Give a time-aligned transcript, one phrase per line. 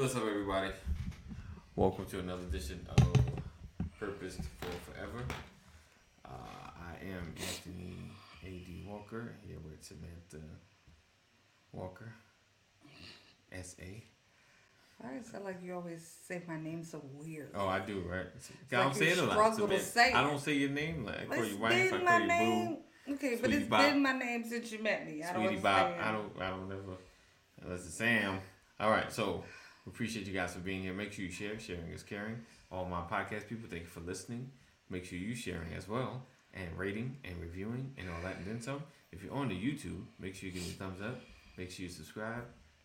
[0.00, 0.70] what's up, everybody?
[1.76, 3.12] Welcome to another edition of
[3.98, 5.24] Purposed 4 Forever.
[6.24, 8.10] Uh, I am Anthony
[8.42, 8.86] A.D.
[8.88, 10.42] Walker here with Samantha
[11.74, 12.14] Walker,
[13.52, 14.02] S.A.
[15.06, 17.50] I just feel like you always say my name so weird.
[17.54, 18.24] Oh, I do, right?
[18.72, 19.32] like I'm saying it a lot.
[19.32, 19.84] struggle to Samantha.
[19.84, 21.04] say I don't say your name.
[21.04, 22.78] Like, I call you wife, I call my you name.
[23.06, 23.12] boo.
[23.16, 23.82] Okay, but Sweetie it's Bop.
[23.82, 25.22] been my name since you met me.
[25.22, 25.94] I don't Sweetie understand.
[25.98, 26.06] Bop.
[26.06, 26.32] I don't.
[26.40, 26.96] I don't ever.
[27.62, 28.38] Unless it's Sam.
[28.80, 29.12] All right.
[29.12, 29.44] So
[29.84, 30.92] we appreciate you guys for being here.
[30.92, 31.58] Make sure you share.
[31.58, 32.40] Sharing is caring.
[32.70, 34.50] All my podcast people, thank you for listening.
[34.88, 36.22] Make sure you sharing as well
[36.52, 38.82] and rating and reviewing and all that and then some.
[39.12, 41.20] If you're on the YouTube, make sure you give me a thumbs up.
[41.56, 42.44] Make sure you subscribe.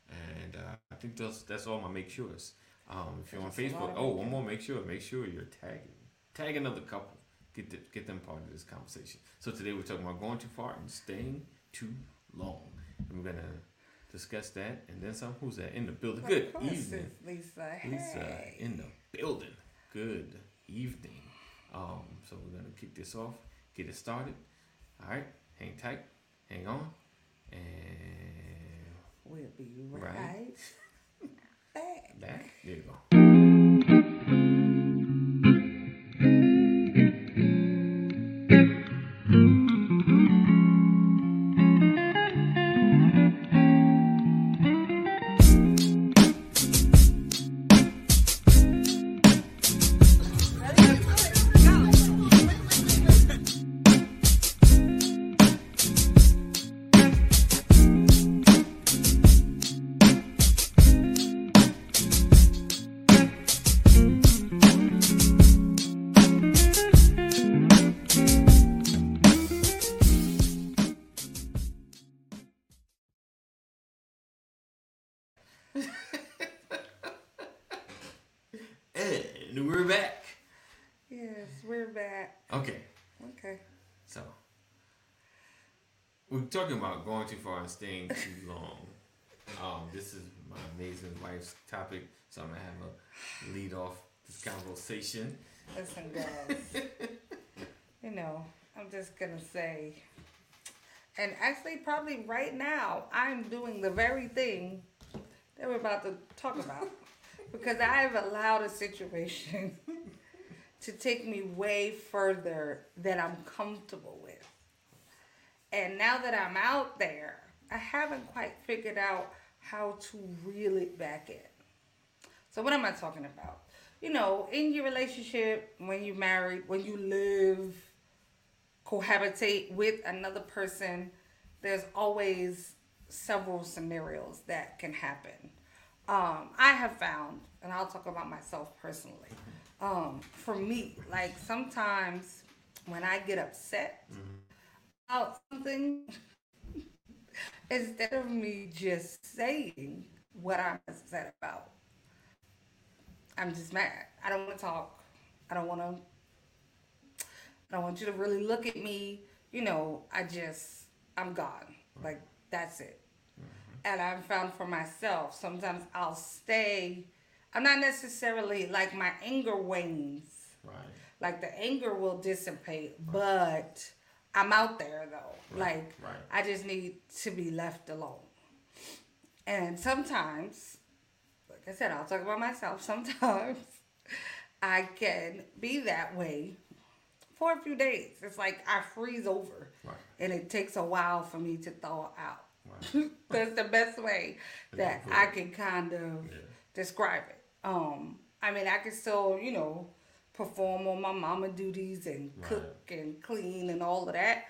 [0.09, 2.51] And uh, I think that's that's all my make sures.
[2.89, 4.81] Um, if you're on That's a lot Facebook, oh, one more make sure.
[4.83, 5.95] Make sure you're tagging.
[6.33, 7.17] Tag another couple.
[7.55, 9.19] Get the, get them part of this conversation.
[9.39, 11.93] So today we're talking about going too far and staying too
[12.35, 12.61] long.
[13.09, 13.43] And we're gonna
[14.15, 15.35] discuss that and then some.
[15.41, 16.23] Who's that in the building?
[16.25, 17.11] Good evening.
[17.25, 17.67] Lisa.
[17.85, 18.55] Lisa Hey.
[18.59, 19.55] in the building.
[19.91, 21.21] Good evening.
[21.73, 23.35] Um, so we're gonna kick this off,
[23.75, 24.33] get it started.
[25.03, 25.27] All right,
[25.59, 25.99] hang tight,
[26.49, 26.87] hang on,
[27.51, 27.61] and
[29.25, 30.13] We'll be Right.
[30.15, 30.57] right,
[31.73, 32.19] back.
[32.21, 32.51] back.
[32.63, 33.24] There you go.
[87.05, 88.77] Going too far and staying too long.
[89.63, 94.43] Um, this is my amazing wife's topic, so I'm gonna have a lead off this
[94.43, 95.37] conversation.
[95.77, 96.83] Listen, guys.
[98.03, 98.43] you know,
[98.75, 99.93] I'm just gonna say,
[101.17, 104.81] and actually, probably right now, I'm doing the very thing
[105.59, 106.89] that we're about to talk about
[107.51, 109.77] because I've allowed a situation
[110.81, 114.14] to take me way further than I'm comfortable.
[115.75, 120.97] And now that I'm out there, I haven't quite figured out how to reel it
[120.97, 122.29] back in.
[122.49, 123.63] So what am I talking about?
[124.01, 127.75] You know, in your relationship, when you're married, when you live,
[128.85, 131.11] cohabitate with another person,
[131.61, 132.75] there's always
[133.09, 135.49] several scenarios that can happen.
[136.07, 139.17] Um, I have found, and I'll talk about myself personally.
[139.81, 142.43] Um, for me, like sometimes
[142.85, 144.07] when I get upset
[145.07, 146.01] about something,
[147.69, 150.05] instead of me just saying
[150.41, 151.69] what I'm upset about,
[153.37, 154.05] I'm just mad.
[154.23, 155.03] I don't want to talk.
[155.49, 155.95] I don't want to.
[157.69, 159.21] I don't want you to really look at me.
[159.51, 160.83] You know, I just,
[161.17, 161.75] I'm gone.
[162.03, 162.21] Like,
[162.51, 162.99] that's it.
[163.39, 163.93] Mm-hmm.
[163.93, 167.05] And I've found for myself, sometimes I'll stay.
[167.53, 170.29] I'm not necessarily like my anger wanes.
[170.63, 170.75] Right.
[171.21, 173.83] Like the anger will dissipate, but
[174.35, 175.57] I'm out there though.
[175.57, 176.15] Right, Like right.
[176.31, 178.19] I just need to be left alone.
[179.47, 180.77] And sometimes,
[181.49, 182.81] like I said, I'll talk about myself.
[182.91, 183.59] Sometimes
[184.61, 186.57] I can be that way
[187.37, 188.11] for a few days.
[188.21, 189.95] It's like I freeze over, Right.
[190.19, 192.43] and it takes a while for me to thaw out.
[192.65, 193.11] Right.
[193.29, 194.37] That's the best way
[194.73, 196.37] that I can kind of Yeah.
[196.73, 197.41] describe it.
[197.63, 199.87] Um, I mean, I can still, you know,
[200.35, 204.45] perform on my mama duties and cook and clean and all of that,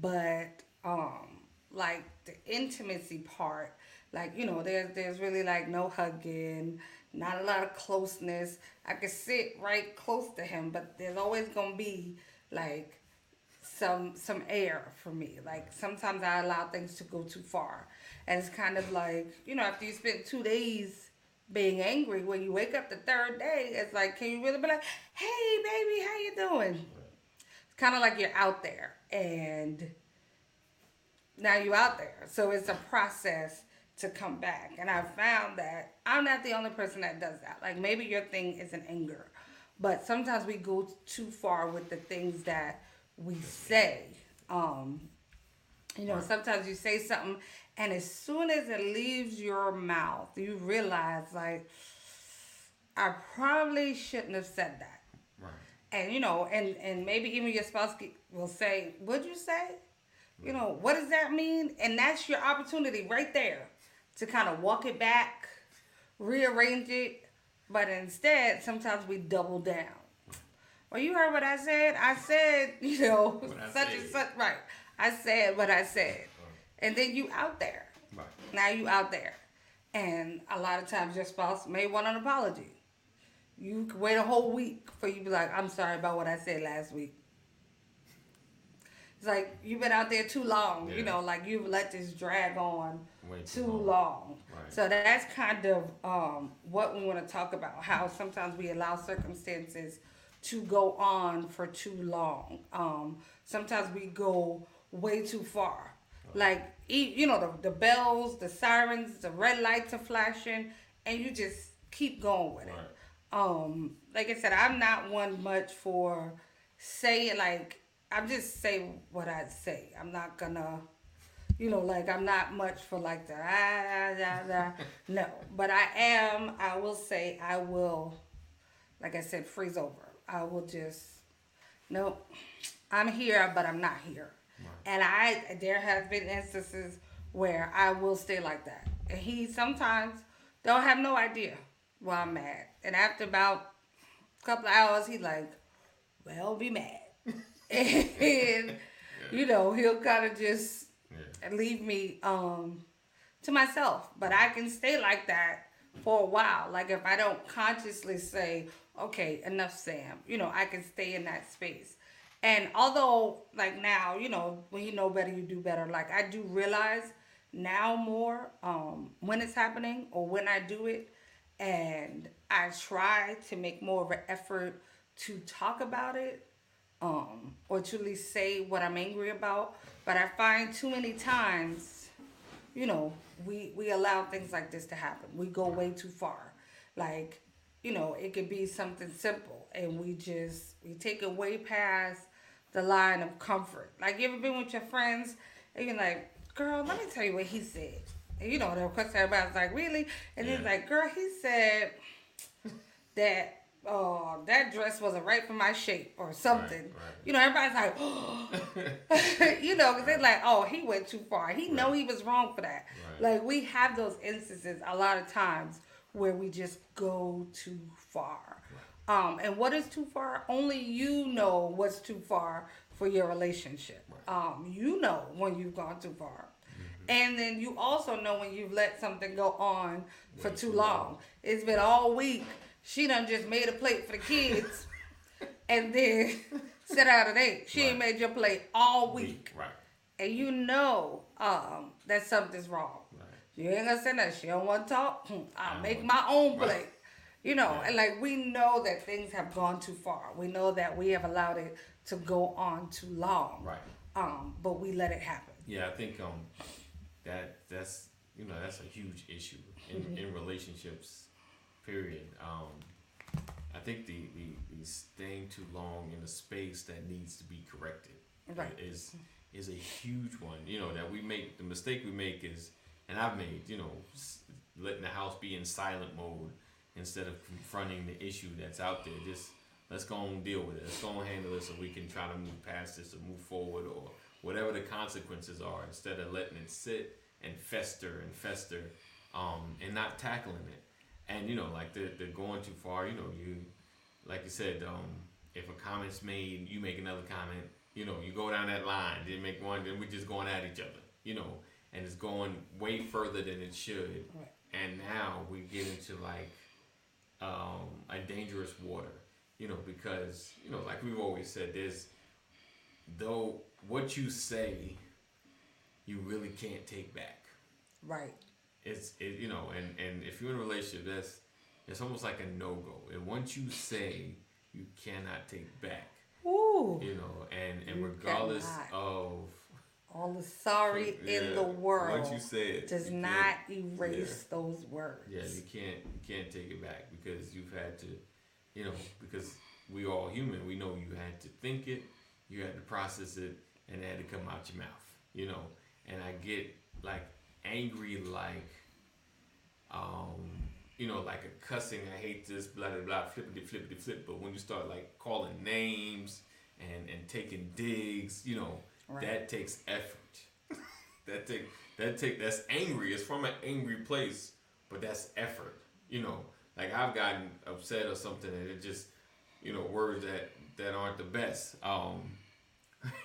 [0.00, 1.40] but um,
[1.72, 3.74] like the intimacy part,
[4.12, 6.80] like you know, there's there's really like no hugging,
[7.12, 8.58] not a lot of closeness.
[8.86, 12.16] I could sit right close to him, but there's always gonna be
[12.50, 13.00] like
[13.62, 15.38] some some air for me.
[15.44, 17.88] Like sometimes I allow things to go too far,
[18.26, 21.09] and it's kind of like you know after you spend two days
[21.52, 24.68] being angry, when you wake up the third day, it's like can you really be
[24.68, 24.82] like,
[25.14, 26.86] hey baby, how you doing?
[27.66, 29.90] It's kind of like you're out there and
[31.36, 32.26] now you're out there.
[32.30, 33.62] So it's a process
[33.98, 34.76] to come back.
[34.78, 37.58] And I found that I'm not the only person that does that.
[37.62, 39.26] Like maybe your thing is an anger,
[39.78, 42.82] but sometimes we go too far with the things that
[43.16, 44.04] we say.
[44.48, 45.00] Um,
[45.98, 47.36] you know, sometimes you say something,
[47.80, 51.66] and as soon as it leaves your mouth, you realize like,
[52.94, 55.00] I probably shouldn't have said that.
[55.40, 55.50] Right.
[55.90, 57.94] And you know, and and maybe even your spouse
[58.30, 59.76] will say, "What'd you say?"
[60.44, 61.74] You know, what does that mean?
[61.80, 63.68] And that's your opportunity right there
[64.16, 65.48] to kind of walk it back,
[66.18, 67.24] rearrange it.
[67.70, 69.86] But instead, sometimes we double down.
[70.90, 71.94] Well, you heard what I said.
[71.98, 73.40] I said, you know,
[73.72, 73.98] such said.
[73.98, 74.28] and such.
[74.36, 74.58] Right.
[74.98, 76.26] I said what I said.
[76.82, 77.86] And then you out there.
[78.14, 78.26] Right.
[78.52, 79.34] Now you out there.
[79.92, 82.72] And a lot of times your spouse may want an apology.
[83.58, 86.38] You wait a whole week for you to be like, I'm sorry about what I
[86.38, 87.14] said last week.
[89.18, 90.88] It's like you've been out there too long.
[90.88, 90.96] Yeah.
[90.96, 93.86] You know, like you've let this drag on Way too long.
[93.86, 94.38] long.
[94.50, 94.72] Right.
[94.72, 97.82] So that's kind of um, what we want to talk about.
[97.82, 99.98] How sometimes we allow circumstances
[100.42, 102.60] to go on for too long.
[102.72, 105.89] Um, sometimes we go way too far.
[106.34, 110.72] Like you know the the bells, the sirens, the red lights are flashing,
[111.06, 112.78] and you just keep going with right.
[112.78, 112.96] it.
[113.32, 116.34] Um, like I said, I'm not one much for
[116.78, 117.80] saying like
[118.12, 119.92] I'm just say what I say.
[119.98, 120.80] I'm not gonna,
[121.58, 124.72] you know, like I'm not much for like the ah, ah, ah,
[125.08, 125.26] no.
[125.56, 126.54] But I am.
[126.58, 128.14] I will say I will,
[129.00, 130.08] like I said, freeze over.
[130.28, 131.04] I will just,
[131.88, 132.26] nope.
[132.90, 134.32] I'm here, but I'm not here.
[134.86, 136.98] And I there have been instances
[137.32, 138.88] where I will stay like that.
[139.08, 140.20] And he sometimes
[140.64, 141.56] don't have no idea
[142.00, 142.66] why I'm mad.
[142.82, 143.72] And after about
[144.42, 145.50] a couple of hours, he like,
[146.24, 147.00] well, be mad
[147.70, 148.72] and yeah.
[149.32, 151.50] you know he'll kind of just yeah.
[151.54, 152.82] leave me um
[153.42, 155.66] to myself but i can stay like that
[156.02, 158.66] for a while like if i don't consciously say
[159.00, 161.96] okay enough sam you know i can stay in that space
[162.42, 166.22] and although like now you know when you know better you do better like i
[166.28, 167.12] do realize
[167.52, 171.10] now more um when it's happening or when i do it
[171.58, 174.80] and i try to make more of an effort
[175.16, 176.46] to talk about it
[177.02, 179.76] um, or to at least say what I'm angry about.
[180.04, 182.08] But I find too many times,
[182.74, 183.12] you know,
[183.46, 185.28] we we allow things like this to happen.
[185.34, 186.52] We go way too far.
[186.96, 187.40] Like,
[187.82, 192.22] you know, it could be something simple, and we just we take it way past
[192.72, 193.92] the line of comfort.
[194.00, 195.36] Like, you ever been with your friends
[195.74, 198.02] and you're like, "Girl, let me tell you what he said."
[198.40, 200.06] And you know, of course, everybody's like, "Really?"
[200.36, 200.56] And yeah.
[200.56, 201.92] he's like, "Girl, he said
[203.14, 203.56] that."
[203.86, 206.82] oh, that dress wasn't right for my shape or something.
[206.82, 207.24] Right, right.
[207.24, 208.48] You know, everybody's like, oh.
[209.62, 211.48] you know, because they're like, oh, he went too far.
[211.48, 211.72] He right.
[211.72, 212.86] know he was wrong for that.
[213.20, 215.80] Like we have those instances a lot of times
[216.12, 218.59] where we just go too far.
[219.10, 220.44] Um, and what is too far?
[220.48, 224.04] Only you know what's too far for your relationship.
[224.28, 226.48] Um, you know when you've gone too far.
[226.48, 227.10] Mm-hmm.
[227.10, 230.04] And then you also know when you've let something go on
[230.38, 230.76] for too long.
[230.76, 231.18] long.
[231.42, 232.44] It's been all week
[232.82, 234.86] she done just made a plate for the kids
[235.68, 236.36] and then
[236.84, 237.64] set out an date.
[237.68, 237.88] She right.
[237.90, 239.26] ain't made your plate all week.
[239.26, 239.52] week.
[239.56, 239.68] Right.
[240.18, 243.00] And you know um, that something's wrong.
[243.18, 243.26] Right.
[243.56, 244.34] You ain't gonna say that.
[244.34, 245.26] She don't want to talk.
[245.26, 246.86] Hmm, I'll make my own plate.
[247.42, 247.50] Right.
[247.50, 247.88] You know, yeah.
[247.88, 250.30] and like we know that things have gone too far.
[250.36, 251.76] We know that we have allowed it
[252.06, 253.62] to go on too long.
[253.64, 253.78] Right.
[254.16, 255.54] Um, but we let it happen.
[255.66, 256.46] Yeah, I think um,
[257.24, 259.56] that that's you know that's a huge issue
[259.90, 260.16] in, mm-hmm.
[260.18, 261.24] in relationships
[261.86, 262.26] period.
[262.40, 262.68] Um,
[263.74, 267.64] I think the, the, the staying too long in a space that needs to be
[267.70, 268.16] corrected
[268.54, 268.72] right.
[268.78, 269.14] is
[269.52, 270.58] is a huge one.
[270.66, 272.70] You know that we make the mistake we make is,
[273.08, 273.90] and I've made you know
[274.78, 276.52] letting the house be in silent mode
[276.96, 279.14] instead of confronting the issue that's out there.
[279.24, 279.50] Just
[279.90, 280.82] let's go and deal with it.
[280.84, 283.40] Let's go and handle it so we can try to move past this or move
[283.40, 284.10] forward or
[284.42, 288.90] whatever the consequences are instead of letting it sit and fester and fester
[289.34, 290.82] um, and not tackling it
[291.30, 293.06] and you know, like they're, they're going too far.
[293.06, 293.56] You know, you
[294.26, 295.06] like you said, um,
[295.54, 297.66] if a comment's made, you make another comment.
[297.94, 300.64] You know, you go down that line, then make one, then we're just going at
[300.64, 301.00] each other.
[301.24, 301.58] You know,
[301.92, 304.24] and it's going way further than it should.
[304.34, 304.48] Right.
[304.72, 306.50] And now we get into like
[307.40, 309.12] um, a dangerous water.
[309.58, 312.06] You know, because you know, like we've always said, there's
[313.18, 314.96] though what you say,
[316.06, 317.42] you really can't take back.
[318.06, 318.32] Right
[318.84, 321.40] it's it, you know, and and if you're in a relationship, that's
[321.88, 323.12] it's almost like a no go.
[323.12, 324.36] And once you say,
[324.72, 326.08] you cannot take back.
[326.46, 327.00] Ooh.
[327.02, 329.48] You know, and and regardless of
[330.14, 334.56] all the sorry yeah, in the world, once you say it, does not erase yeah.
[334.56, 335.26] those words.
[335.30, 338.06] Yeah, you can't you can't take it back because you've had to,
[338.74, 339.54] you know, because
[339.88, 340.66] we all human.
[340.66, 342.02] We know you had to think it,
[342.48, 343.56] you had to process it,
[343.88, 345.04] and it had to come out your mouth.
[345.32, 345.62] You know,
[346.06, 347.26] and I get like
[347.64, 348.68] angry like
[349.90, 354.26] um you know, like a cussing, I hate this, blah blah blah, flippity flippity flip.
[354.26, 356.42] But when you start like calling names
[356.78, 359.26] and and taking digs, you know, right.
[359.26, 360.16] that takes effort.
[361.26, 363.12] that take that take that's angry.
[363.12, 364.52] It's from an angry place,
[364.88, 365.76] but that's effort.
[366.08, 366.38] You know,
[366.76, 369.08] like I've gotten upset or something, and it just,
[369.62, 371.76] you know, words that that aren't the best.
[371.82, 372.32] Um,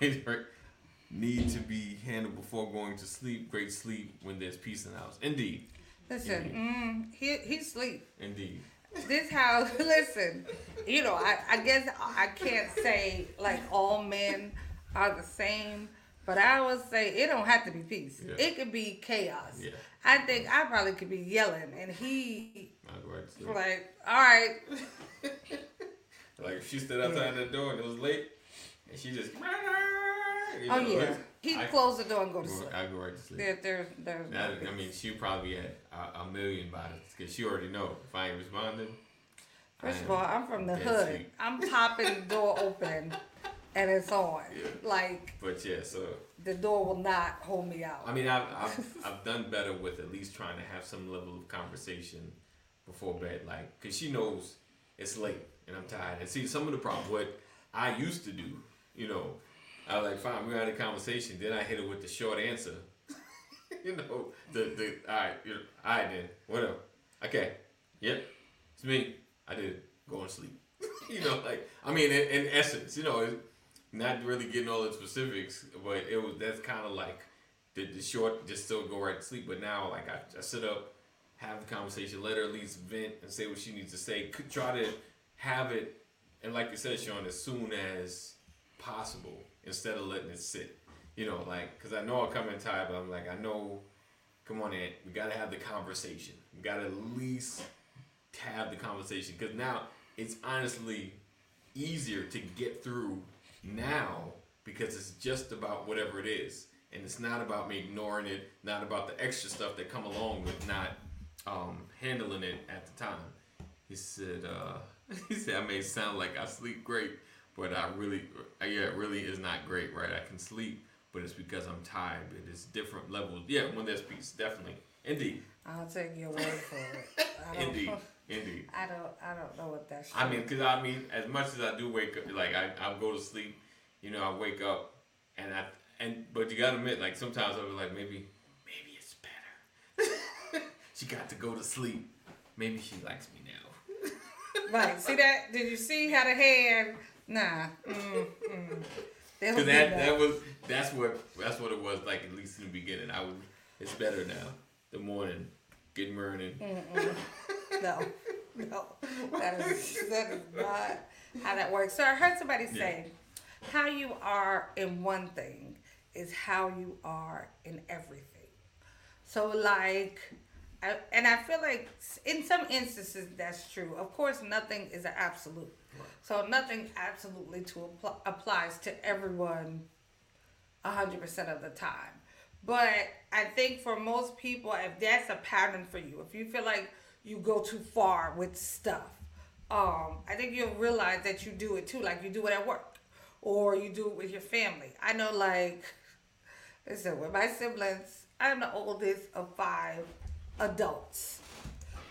[1.10, 3.50] need to be handled before going to sleep.
[3.50, 5.18] Great sleep when there's peace in the house.
[5.22, 5.68] Indeed.
[6.08, 8.06] Listen, mm, he he sleep.
[8.20, 8.60] Indeed.
[9.08, 9.70] This house.
[9.78, 10.46] Listen,
[10.86, 14.52] you know, I I guess I can't say like all men
[14.96, 15.88] are the same,
[16.24, 18.22] but I would say it don't have to be peace.
[18.26, 18.34] Yeah.
[18.38, 19.60] It could be chaos.
[19.60, 19.70] Yeah.
[20.04, 22.72] I think I probably could be yelling, and he
[23.40, 24.56] like, all right.
[26.42, 27.44] like if she stood outside yeah.
[27.44, 28.30] the door and it was late,
[28.90, 29.32] and she just.
[30.62, 32.70] You oh, know, oh yeah, he closed the door and go to sleep.
[32.72, 33.38] I go right to sleep.
[33.38, 34.30] There, there, there's.
[34.30, 38.14] Now, I mean, she probably had a, a million bodies because she already know if
[38.14, 38.88] I ain't responding.
[39.78, 41.08] First of all, I'm from the hood.
[41.08, 41.32] Sleep.
[41.38, 43.12] I'm popping the door open,
[43.76, 44.40] and it's on.
[44.56, 44.88] Yeah.
[44.88, 45.34] Like.
[45.40, 46.02] But yeah, so.
[46.42, 48.02] The door will not hold me out.
[48.06, 51.36] I mean, I've, I've, I've done better with at least trying to have some level
[51.36, 52.32] of conversation
[52.86, 54.54] before bed, like, cause she knows
[54.96, 56.18] it's late and I'm tired.
[56.20, 57.40] And see, some of the problem what
[57.74, 58.44] I used to do,
[58.94, 59.26] you know,
[59.88, 61.38] I was like, fine, we're having a conversation.
[61.40, 62.74] Then I hit her with the short answer.
[63.84, 66.74] you know, the the all right, you know, all right then, whatever.
[67.24, 67.52] Okay,
[68.00, 68.22] yep,
[68.74, 69.16] it's me.
[69.48, 70.60] I did go and sleep.
[71.10, 73.28] you know, like I mean, in, in essence, you know,
[73.92, 77.20] not really getting all the specifics, but it was that's kind of like
[77.74, 79.46] the, the short, just still go right to sleep.
[79.46, 80.94] But now, like I, I sit up,
[81.36, 84.28] have the conversation, let her at least vent and say what she needs to say.
[84.28, 84.88] Could try to
[85.36, 85.96] have it,
[86.42, 88.34] and like you said, Sean, as soon as
[88.78, 90.78] possible instead of letting it sit.
[91.16, 93.80] You know, like, because I know I'll come in tired, but I'm like, I know,
[94.46, 96.34] come on, Aunt, we got to have the conversation.
[96.54, 97.62] We got to at least
[98.38, 99.34] have the conversation.
[99.38, 99.82] Because now
[100.16, 101.14] it's honestly
[101.74, 103.18] easier to get through
[103.62, 104.32] now
[104.64, 106.66] because it's just about whatever it is.
[106.92, 110.44] And it's not about me ignoring it, not about the extra stuff that come along
[110.44, 110.96] with not
[111.46, 113.18] um, handling it at the time.
[113.88, 114.78] He said, uh,
[115.28, 117.12] he said, I may sound like I sleep great,
[117.56, 118.22] but I really,
[118.60, 120.10] uh, yeah, it really is not great, right?
[120.12, 122.26] I can sleep, but it's because I'm tired.
[122.30, 123.42] But it's different levels.
[123.48, 125.42] Yeah, when there's peace, definitely, indeed.
[125.64, 127.28] I'll take your word for it.
[127.68, 127.92] indeed,
[128.28, 128.66] indeed.
[128.74, 130.10] I don't, I don't know what that's.
[130.14, 132.94] I mean, cause I mean, as much as I do wake up, like I, I
[132.98, 133.56] go to sleep,
[134.00, 134.94] you know, I wake up,
[135.36, 135.64] and I,
[136.00, 138.26] and but you gotta admit, like sometimes I was like, maybe,
[138.64, 140.64] maybe it's better.
[140.94, 142.10] she got to go to sleep.
[142.56, 144.72] Maybe she likes me now.
[144.78, 145.00] right.
[145.00, 145.52] See that?
[145.52, 146.96] Did you see how the hand
[147.28, 147.66] Nah.
[147.88, 148.82] Mm, mm.
[149.40, 152.70] Cause that, that was that's what that's what it was like at least in the
[152.70, 153.10] beginning.
[153.10, 153.34] I would
[153.80, 154.48] it's better now.
[154.92, 155.48] The morning,
[155.94, 156.58] good morning.
[157.82, 158.00] No,
[158.56, 158.84] no,
[159.38, 160.98] that is that is not
[161.42, 161.94] how that works.
[161.94, 163.06] So I heard somebody say,
[163.72, 165.76] how you are in one thing
[166.14, 168.48] is how you are in everything.
[169.24, 170.20] So like.
[170.82, 171.88] I, and I feel like
[172.26, 173.96] in some instances that's true.
[173.96, 175.74] Of course, nothing is an absolute.
[176.20, 179.84] So nothing absolutely to apply, applies to everyone
[180.84, 182.20] 100% of the time.
[182.64, 182.90] But
[183.32, 186.92] I think for most people, if that's a pattern for you, if you feel like
[187.26, 189.10] you go too far with stuff,
[189.70, 192.00] um, I think you'll realize that you do it too.
[192.00, 192.98] Like you do it at work
[193.42, 194.92] or you do it with your family.
[195.02, 195.84] I know, like,
[196.88, 200.06] listen, with my siblings, I'm the oldest of five
[200.60, 201.40] adults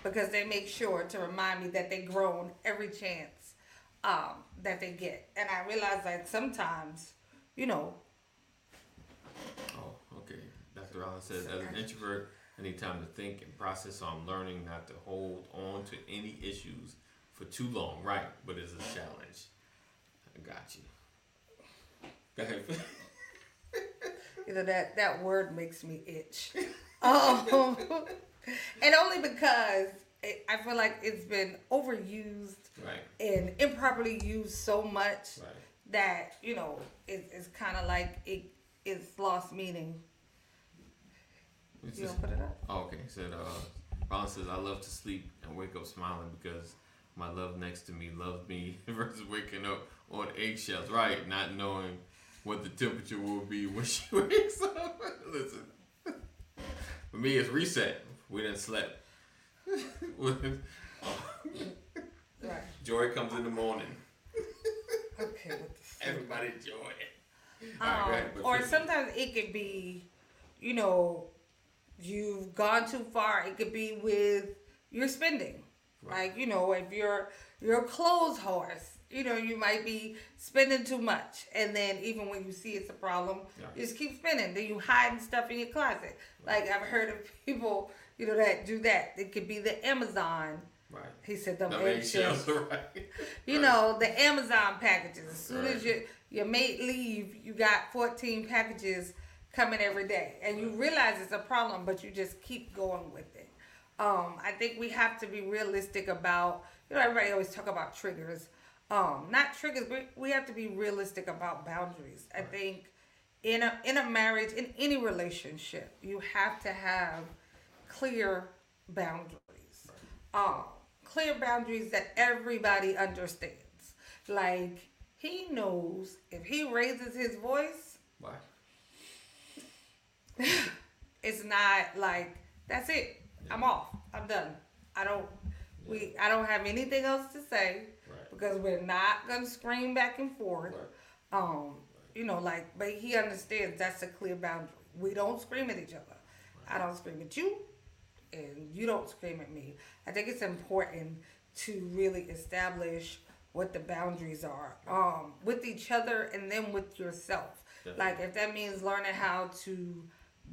[0.03, 3.53] because they make sure to remind me that they grown every chance
[4.03, 5.29] um, that they get.
[5.38, 7.13] And I realize that sometimes,
[7.55, 7.93] you know.
[9.77, 10.41] Oh, okay.
[10.75, 11.03] Dr.
[11.03, 14.65] Allen says, as an introvert, I need time to think and process, so I'm learning
[14.65, 16.95] not to hold on to any issues
[17.33, 18.01] for too long.
[18.03, 19.45] Right, but it's a challenge.
[20.35, 22.09] I got you.
[22.38, 22.63] Go ahead.
[24.47, 26.51] you know that that word makes me itch.
[27.01, 27.77] um,
[28.81, 29.89] and only because
[30.24, 33.01] it, I feel like it's been overused right.
[33.19, 35.50] and improperly used so much right.
[35.91, 38.43] that you know it, it's kind of like it
[38.85, 40.01] it's lost meaning.
[41.87, 42.57] It's you just, put it up?
[42.69, 42.97] Oh, okay.
[43.07, 43.49] Said uh,
[44.09, 46.73] Ron says I love to sleep and wake up smiling because
[47.15, 50.89] my love next to me loves me versus waking up on eggshells.
[50.89, 51.97] Right, not knowing
[52.43, 54.99] what the temperature will be when she wakes up.
[55.31, 55.59] Listen,
[57.11, 58.01] for me it's reset.
[58.29, 59.01] We didn't slept.
[60.17, 60.59] Right.
[62.83, 63.87] Joy comes in the morning.
[65.19, 65.55] okay.
[66.01, 66.71] Everybody joy.
[67.81, 70.05] Um, right, or sometimes it could be,
[70.59, 71.25] you know,
[71.99, 73.45] you've gone too far.
[73.47, 74.49] It could be with,
[74.91, 75.63] you're spending.
[76.01, 76.29] Right.
[76.29, 77.29] Like you know, if you're
[77.61, 82.45] you're clothes horse, you know, you might be spending too much, and then even when
[82.45, 83.67] you see it's a problem, yeah.
[83.75, 84.53] you just keep spending.
[84.53, 86.17] Then you hiding stuff in your closet.
[86.45, 89.13] Like I've heard of people, you know, that do that.
[89.17, 90.61] It could be the Amazon.
[90.91, 91.05] Right.
[91.23, 92.47] He said the eggshells.
[92.47, 93.09] Right.
[93.45, 93.61] You right.
[93.61, 95.31] know the Amazon packages.
[95.31, 95.75] As soon right.
[95.75, 95.97] as your
[96.29, 99.13] your mate leave, you got fourteen packages
[99.55, 103.35] coming every day, and you realize it's a problem, but you just keep going with
[103.35, 103.50] it.
[103.97, 106.63] Um, I think we have to be realistic about.
[106.89, 108.50] You know, everybody always talk about triggers.
[108.91, 112.27] Um not triggers but we have to be realistic about boundaries.
[112.35, 112.85] I think
[113.43, 117.24] in a in a marriage in any relationship you have to have
[117.88, 118.50] clear
[118.89, 119.88] boundaries.
[120.33, 120.65] Um
[121.03, 123.93] clear boundaries that everybody understands.
[124.27, 124.77] Like
[125.17, 128.33] he knows if he raises his voice why
[131.23, 132.35] it's not like
[132.67, 134.51] that's it i'm off i'm done
[134.95, 135.25] i don't
[135.85, 137.83] we i don't have anything else to say
[138.35, 140.73] because we're not gonna scream back and forth.
[140.73, 141.41] Right.
[141.41, 141.75] Um,
[142.13, 144.69] you know, like, but he understands that's a clear boundary.
[144.97, 146.03] We don't scream at each other.
[146.67, 146.75] Right.
[146.75, 147.57] I don't scream at you,
[148.33, 149.75] and you don't scream at me.
[150.07, 151.17] I think it's important
[151.57, 153.19] to really establish
[153.53, 157.63] what the boundaries are um, with each other and then with yourself.
[157.85, 158.05] Definitely.
[158.05, 160.03] Like, if that means learning how to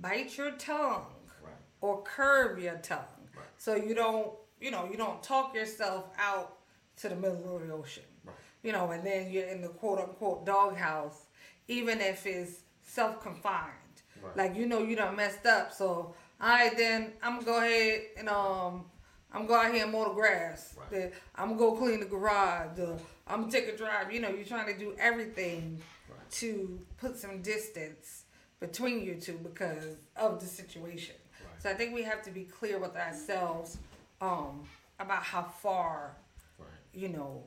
[0.01, 1.07] bite your tongue
[1.43, 1.55] right.
[1.81, 6.59] or curve your tongue, so you don't, you know, you don't talk yourself out
[6.97, 8.05] to the middle of the ocean.
[8.25, 8.35] Right.
[8.63, 11.27] You know, and then you're in the quote unquote doghouse,
[11.69, 13.73] even if it's self confined.
[14.23, 14.37] Right.
[14.37, 18.03] Like you know you done messed up, so all right then I'm gonna go ahead
[18.17, 18.85] and um
[19.33, 20.77] I'm gonna go out here and mow the grass.
[20.91, 21.13] Right.
[21.35, 22.79] I'm gonna go clean the garage.
[23.27, 24.13] I'm gonna take a drive.
[24.13, 26.31] You know, you're trying to do everything right.
[26.33, 28.22] to put some distance
[28.63, 29.85] between you two because
[30.17, 31.17] of the situation.
[31.41, 31.63] Right.
[31.63, 33.77] So I think we have to be clear with ourselves
[34.23, 34.63] um,
[34.99, 36.17] about how far
[36.95, 37.43] you know,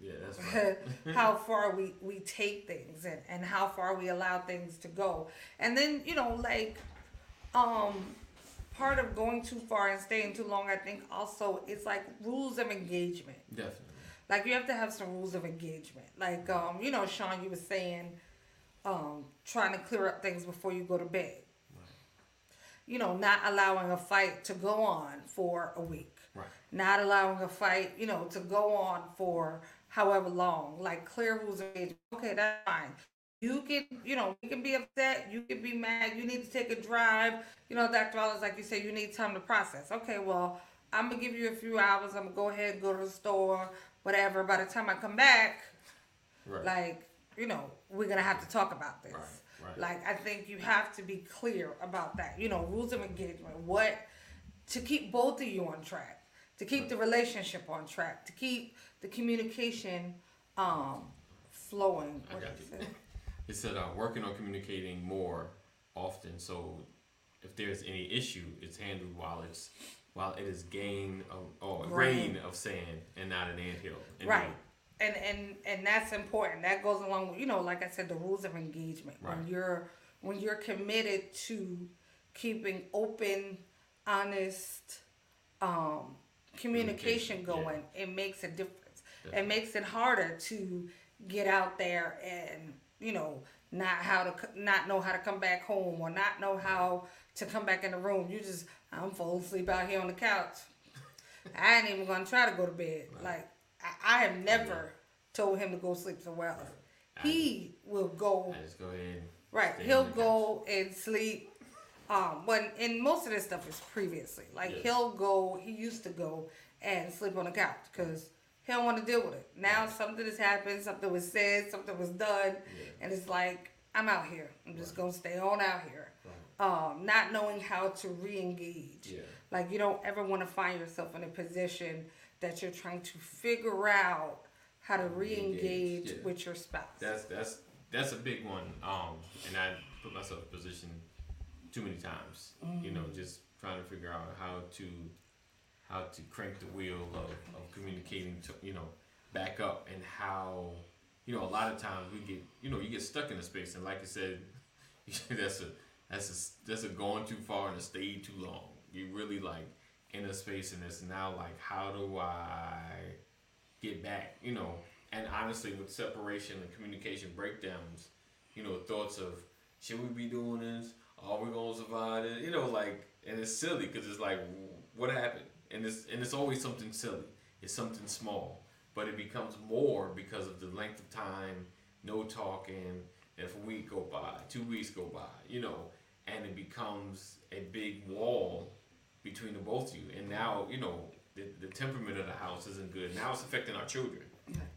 [0.00, 0.38] yeah, that's
[1.06, 1.14] right.
[1.14, 5.28] how far we we take things and and how far we allow things to go,
[5.58, 6.78] and then you know, like,
[7.54, 7.94] um,
[8.76, 12.58] part of going too far and staying too long, I think also it's like rules
[12.58, 13.38] of engagement.
[13.50, 13.80] Definitely.
[14.28, 16.06] Like you have to have some rules of engagement.
[16.18, 18.12] Like um, you know, Sean, you were saying,
[18.84, 21.36] um, trying to clear up things before you go to bed.
[21.74, 21.86] Right.
[22.86, 26.46] You know, not allowing a fight to go on for a week Right.
[26.72, 30.78] not allowing a fight, you know, to go on for however long.
[30.80, 31.98] Like clear rules of engagement.
[32.14, 32.90] Okay, that's fine.
[33.40, 35.28] You can, you know, you can be upset.
[35.30, 36.12] You can be mad.
[36.16, 37.34] You need to take a drive.
[37.68, 38.18] You know, Dr.
[38.18, 39.92] Wallace, like you said, you need time to process.
[39.92, 40.60] Okay, well,
[40.92, 42.12] I'm gonna give you a few hours.
[42.14, 43.70] I'm gonna go ahead go to the store,
[44.02, 44.42] whatever.
[44.42, 45.60] By the time I come back,
[46.46, 46.64] right.
[46.64, 49.12] like, you know, we're gonna have to talk about this.
[49.12, 49.22] Right.
[49.64, 49.78] Right.
[49.78, 52.34] Like, I think you have to be clear about that.
[52.38, 53.58] You know, rules of engagement.
[53.60, 53.96] What
[54.70, 56.24] to keep both of you on track
[56.58, 60.14] to keep the relationship on track, to keep the communication
[60.56, 61.02] um,
[61.50, 62.22] flowing.
[62.30, 62.86] I got you.
[63.46, 65.48] It said uh, working on communicating more
[65.94, 66.38] often.
[66.38, 66.78] So
[67.42, 69.68] if there's any issue, it's handled while it's
[70.14, 73.98] while it is gain of, or grain of sand and not an anthill.
[74.24, 74.48] Right.
[75.04, 76.62] And and and that's important.
[76.62, 79.18] That goes along with you know, like I said, the rules of engagement.
[79.20, 79.36] Right.
[79.36, 79.90] When you're
[80.20, 81.78] when you're committed to
[82.32, 83.58] keeping open,
[84.06, 85.00] honest,
[85.60, 86.16] um,
[86.56, 88.02] communication going, yeah.
[88.02, 89.02] it makes a difference.
[89.32, 90.88] It makes it harder to
[91.28, 95.64] get out there and you know not how to not know how to come back
[95.64, 98.30] home or not know how to come back in the room.
[98.30, 100.58] You just I'm falling asleep out here on the couch.
[101.58, 103.06] I ain't even gonna try to go to bed.
[103.14, 103.24] Right.
[103.24, 103.48] Like
[103.84, 104.92] I, I, have never
[105.32, 106.70] told him to go sleep somewhere else.
[107.16, 107.26] Right.
[107.26, 108.54] He will go.
[108.58, 109.22] I just go ahead.
[109.52, 109.74] Right.
[109.80, 110.74] He'll go couch.
[110.74, 111.50] and sleep
[112.10, 114.44] um, when and most of this stuff is previously.
[114.54, 114.82] Like yes.
[114.82, 116.48] he'll go, he used to go
[116.82, 118.28] and sleep on the couch because
[118.62, 119.48] he don't want to deal with it.
[119.56, 122.90] Now something has happened, something was said, something was done, yeah.
[123.00, 124.50] and it's like I'm out here.
[124.66, 124.96] I'm just right.
[124.96, 126.10] gonna stay on out here.
[126.24, 126.66] Right.
[126.66, 129.06] Um, not knowing how to re-engage.
[129.06, 129.20] Yeah.
[129.50, 132.06] Like you don't ever want to find yourself in a position
[132.44, 134.42] that you're trying to figure out
[134.80, 136.16] how to re-engage yeah.
[136.22, 136.84] with your spouse.
[137.00, 137.58] That's that's
[137.90, 138.74] that's a big one.
[138.82, 139.16] Um,
[139.48, 140.90] and I put myself in a position
[141.72, 142.52] too many times.
[142.62, 142.84] Mm-hmm.
[142.84, 143.14] You know, mm-hmm.
[143.14, 144.84] just trying to figure out how to
[145.88, 148.88] how to crank the wheel of, of communicating to you know
[149.32, 150.72] back up and how
[151.24, 153.42] you know a lot of times we get you know you get stuck in a
[153.42, 154.40] space and like I said
[155.30, 155.66] that's a
[156.10, 158.68] that's a that's a going too far and a stay too long.
[158.92, 159.66] You really like
[160.14, 162.78] in a space and it's now like how do I
[163.82, 164.36] get back?
[164.42, 164.76] You know,
[165.12, 168.08] and honestly with separation and communication breakdowns,
[168.54, 169.42] you know, thoughts of
[169.80, 170.94] should we be doing this?
[171.28, 172.42] are we gonna survive it?
[172.42, 174.40] You know, like, and it's silly because it's like,
[174.94, 175.44] what happened?
[175.70, 177.24] And it's and it's always something silly.
[177.62, 181.66] It's something small, but it becomes more because of the length of time,
[182.02, 183.02] no talking.
[183.36, 185.86] If a week go by, two weeks go by, you know,
[186.28, 188.74] and it becomes a big wall
[189.24, 190.04] between the both of you.
[190.16, 191.00] And now, you know,
[191.34, 193.12] the, the temperament of the house isn't good.
[193.16, 194.22] Now it's affecting our children,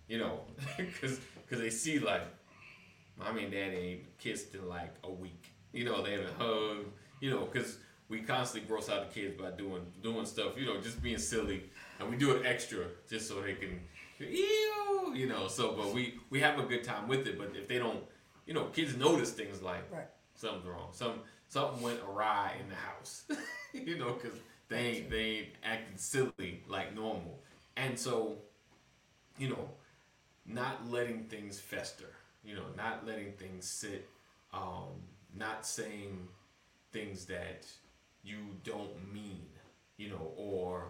[0.08, 0.40] you know,
[0.78, 2.24] because cause they see like,
[3.20, 5.52] mommy and daddy ain't kissed in like a week.
[5.74, 6.88] You know, they haven't hugged,
[7.20, 7.78] you know, because
[8.10, 11.64] we constantly gross out the kids by doing doing stuff, you know, just being silly,
[12.00, 13.82] and we do it extra just so they can,
[14.20, 15.48] ew, you know.
[15.48, 17.38] So, but we we have a good time with it.
[17.38, 18.00] But if they don't,
[18.46, 20.08] you know, kids notice things like Right.
[20.36, 23.26] something's wrong, some something went awry in the house,
[23.74, 24.38] you know, because
[24.70, 27.40] they ain't they ain't acting silly like normal,
[27.76, 28.36] and so,
[29.38, 29.70] you know,
[30.46, 32.12] not letting things fester,
[32.44, 34.08] you know, not letting things sit,
[34.54, 34.88] um,
[35.36, 36.28] not saying
[36.92, 37.66] things that
[38.24, 39.46] you don't mean,
[39.98, 40.90] you know, or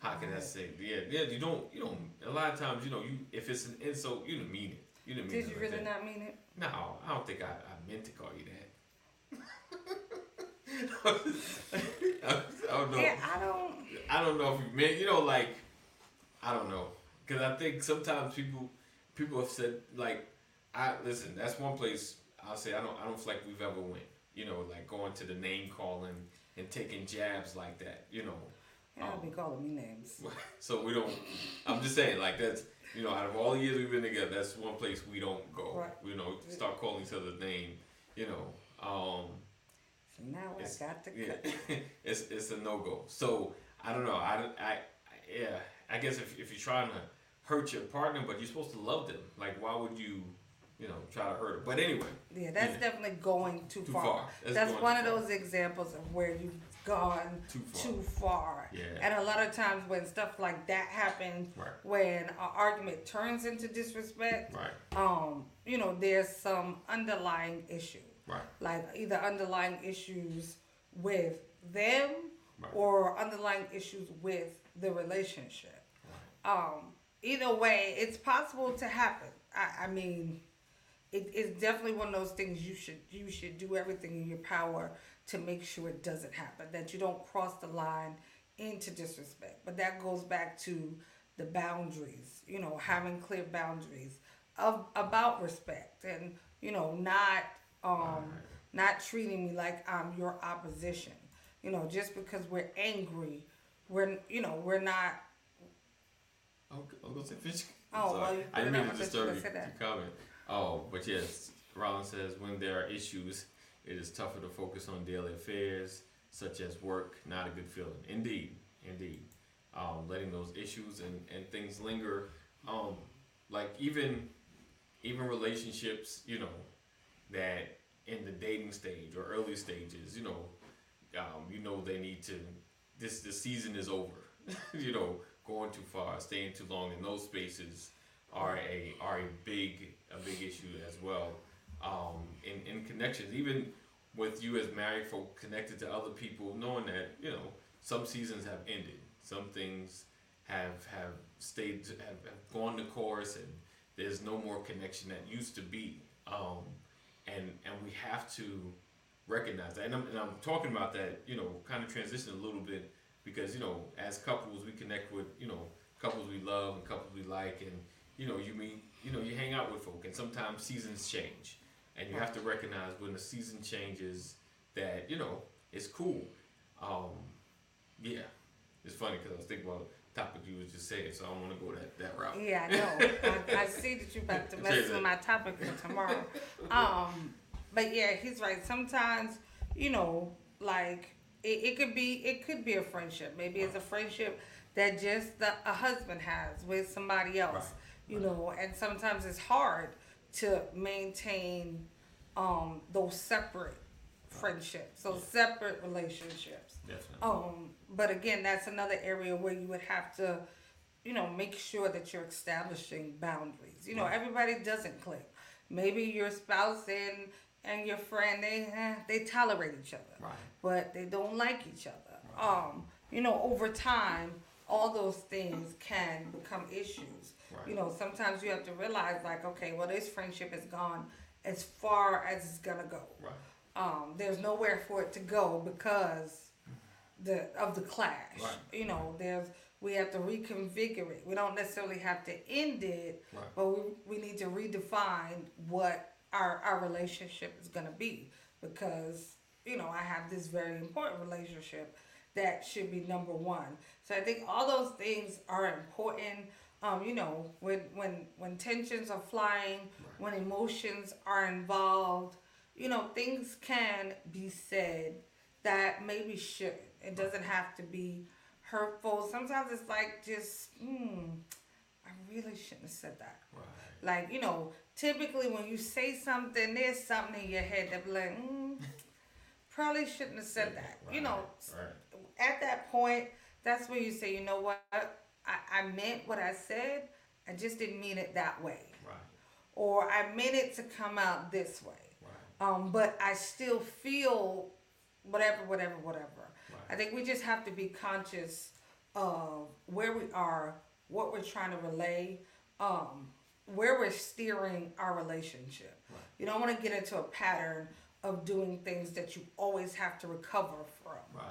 [0.00, 0.70] how can I say?
[0.80, 1.98] Yeah, yeah, you don't, you don't.
[2.26, 4.84] A lot of times, you know, you if it's an insult, you didn't mean it.
[5.06, 5.84] You didn't mean Did it you like really that.
[5.84, 6.36] not mean it?
[6.58, 6.68] No,
[7.06, 8.59] I don't think I, I meant to call you that.
[11.04, 12.98] I, don't know.
[12.98, 13.72] Yeah, I don't.
[14.08, 15.48] I don't know if you meant, you know, like,
[16.42, 16.86] I don't know,
[17.26, 18.70] because I think sometimes people,
[19.14, 20.26] people have said like,
[20.74, 21.34] I listen.
[21.36, 22.16] That's one place
[22.46, 24.04] I'll say I don't, I don't feel like we've ever went.
[24.34, 26.14] You know, like going to the name calling
[26.56, 28.04] and taking jabs like that.
[28.10, 28.34] You know,
[28.96, 30.22] You don't be calling me names.
[30.60, 31.12] so we don't.
[31.66, 32.62] I'm just saying, like that's
[32.94, 35.52] you know, out of all the years we've been together, that's one place we don't
[35.54, 35.74] go.
[35.76, 35.90] Right.
[36.04, 37.72] You know, start calling each other's name.
[38.16, 39.26] You know, um,
[40.20, 41.54] So now I it's, got to yeah, cut.
[42.04, 43.04] it's it's a no go.
[43.06, 43.54] So
[43.84, 44.14] I don't know.
[44.16, 44.76] I, I, I
[45.40, 45.46] yeah.
[45.90, 46.96] I guess if if you're trying to
[47.42, 50.22] hurt your partner, but you're supposed to love them, like why would you,
[50.78, 51.62] you know, try to hurt her?
[51.64, 52.80] But anyway, Yeah, that's Yeah.
[52.80, 54.04] definitely going too, Too far.
[54.04, 54.28] far.
[54.44, 55.20] That's That's, one of far.
[55.20, 56.54] those examples of where you've
[56.84, 57.82] gone Too far.
[57.82, 58.70] too far.
[58.72, 58.84] Yeah.
[59.02, 61.68] And a lot of times when stuff like that happens, Right.
[61.82, 67.98] when an argument turns into disrespect, right, um, you know, there's some underlying issue.
[68.30, 70.56] Right, Like either underlying issues
[70.94, 71.40] with
[71.72, 72.10] them
[72.60, 72.72] Right.
[72.74, 75.82] or underlying issues with the relationship.
[76.44, 79.28] Um, either way, it's possible to happen.
[79.56, 80.40] I, I mean,
[81.12, 84.38] it, it's definitely one of those things you should you should do everything in your
[84.38, 84.92] power
[85.28, 86.66] to make sure it doesn't happen.
[86.72, 88.16] That you don't cross the line
[88.58, 89.64] into disrespect.
[89.64, 90.94] But that goes back to
[91.38, 92.42] the boundaries.
[92.46, 94.18] You know, having clear boundaries
[94.58, 97.44] of about respect and you know not
[97.82, 98.24] um
[98.72, 101.12] not treating me like I'm your opposition.
[101.62, 103.44] You know, just because we're angry,
[103.88, 105.14] we're you know we're not
[106.70, 107.64] I'll, I'll go say fish.
[107.92, 109.40] Oh, well, I didn't mean to disturb you.
[109.40, 110.12] gonna Your comment.
[110.48, 113.46] Oh, but yes, Rollins says when there are issues,
[113.84, 117.18] it is tougher to focus on daily affairs such as work.
[117.26, 117.92] Not a good feeling.
[118.08, 119.26] Indeed, indeed.
[119.74, 122.30] Um, letting those issues and, and things linger.
[122.66, 122.96] Um,
[123.48, 124.28] like even
[125.02, 126.48] even relationships, you know,
[127.32, 130.46] that in the dating stage or early stages, you know,
[131.18, 132.34] um, you know they need to.
[132.98, 134.12] This the season is over.
[134.74, 135.16] you know,
[135.46, 137.90] going too far, staying too long in those spaces
[138.32, 141.32] are a are a big a big issue as well.
[141.82, 143.72] Um, in in connections, even
[144.16, 148.44] with you as married folk connected to other people, knowing that you know some seasons
[148.44, 150.04] have ended, some things
[150.44, 153.48] have have stayed have, have gone the course, and
[153.96, 156.02] there's no more connection that used to be.
[156.26, 156.64] Um,
[157.26, 158.72] and and we have to
[159.26, 159.86] recognize that.
[159.86, 162.92] And I'm, and I'm talking about that, you know, kind of transition a little bit
[163.24, 165.68] because you know, as couples, we connect with you know
[166.00, 167.78] couples we love and couples we like, and
[168.16, 171.58] you know, you meet, you know, you hang out with folk, and sometimes seasons change,
[171.96, 174.34] and you have to recognize when the season changes
[174.74, 176.22] that you know it's cool.
[176.82, 177.10] Um,
[178.02, 178.20] yeah,
[178.84, 181.28] it's funny because I was thinking about the topic you was just saying, so I
[181.28, 182.40] don't want to go that that route.
[182.40, 183.08] Yeah, I know.
[183.56, 186.24] I, I see that you're about to mess with my topic for tomorrow.
[186.70, 187.34] Um,
[187.72, 188.64] but yeah, he's right.
[188.64, 189.38] Sometimes,
[189.74, 193.34] you know, like it, it could be it could be a friendship.
[193.36, 194.40] Maybe it's a friendship
[194.74, 197.54] that just the, a husband has with somebody else.
[197.54, 197.64] Right,
[198.08, 199.90] You know, and sometimes it's hard
[200.34, 201.86] to maintain
[202.36, 203.74] um, those separate
[204.30, 206.76] friendships, those separate relationships.
[206.86, 207.18] Definitely.
[207.22, 210.38] Um, but again, that's another area where you would have to,
[211.04, 213.86] you know, make sure that you're establishing boundaries.
[213.86, 214.14] You know, Right.
[214.14, 215.30] everybody doesn't click.
[215.68, 217.30] Maybe your spouse and
[217.62, 220.32] and your friend they eh, they tolerate each other, Right.
[220.62, 222.16] but they don't like each other.
[222.38, 224.32] Um, you know, over time,
[224.66, 227.34] all those things can become issues.
[227.50, 227.68] Right.
[227.68, 231.06] You know, sometimes you have to realize, like, okay, well, this friendship is gone
[231.44, 233.32] as far as it's gonna go Right.
[233.80, 236.50] Um, there's nowhere for it to go because
[237.24, 238.40] the of the clash.
[238.40, 238.52] Right.
[238.72, 239.48] You know, there's
[239.80, 241.22] we have to reconfigure it.
[241.24, 243.44] We don't necessarily have to end it, Right.
[243.56, 249.76] but we, we need to redefine what our our relationship is gonna be because you
[249.76, 251.96] know I have this very important relationship
[252.34, 253.66] that should be number one.
[254.04, 256.46] So I think all those things are important.
[256.82, 259.80] Um, you know, when when when tensions are flying,
[260.18, 262.36] when emotions are involved,
[262.80, 265.16] you know, things can be said
[265.62, 266.72] that maybe should.
[267.02, 268.26] It doesn't have to be
[268.62, 269.28] hurtful.
[269.30, 271.26] Sometimes it's like just, hmm,
[272.06, 273.40] I really shouldn't have said that.
[273.52, 273.64] Right.
[274.02, 278.12] Like, you know, typically when you say something, there's something in your head that be
[278.12, 278.78] like, mm,
[279.68, 281.00] probably shouldn't have said that.
[281.12, 281.40] You know,
[281.76, 282.48] Right.
[282.50, 283.28] at that point,
[283.62, 285.02] that's where you say, you know what, I,
[285.70, 287.10] I meant what I said,
[287.46, 288.86] I just didn't mean it that way.
[289.06, 289.16] Right.
[289.74, 292.09] Or I meant it to come out this way.
[292.60, 294.68] Um, but I still feel
[295.22, 296.26] whatever, whatever, whatever.
[296.70, 296.78] Right.
[296.90, 298.70] I think we just have to be conscious
[299.14, 300.74] of where we are,
[301.08, 302.40] what we're trying to relay,
[302.78, 303.28] um,
[303.66, 305.98] where we're steering our relationship.
[306.10, 306.20] Right.
[306.38, 307.88] You don't want to get into a pattern
[308.22, 311.44] of doing things that you always have to recover from, Right.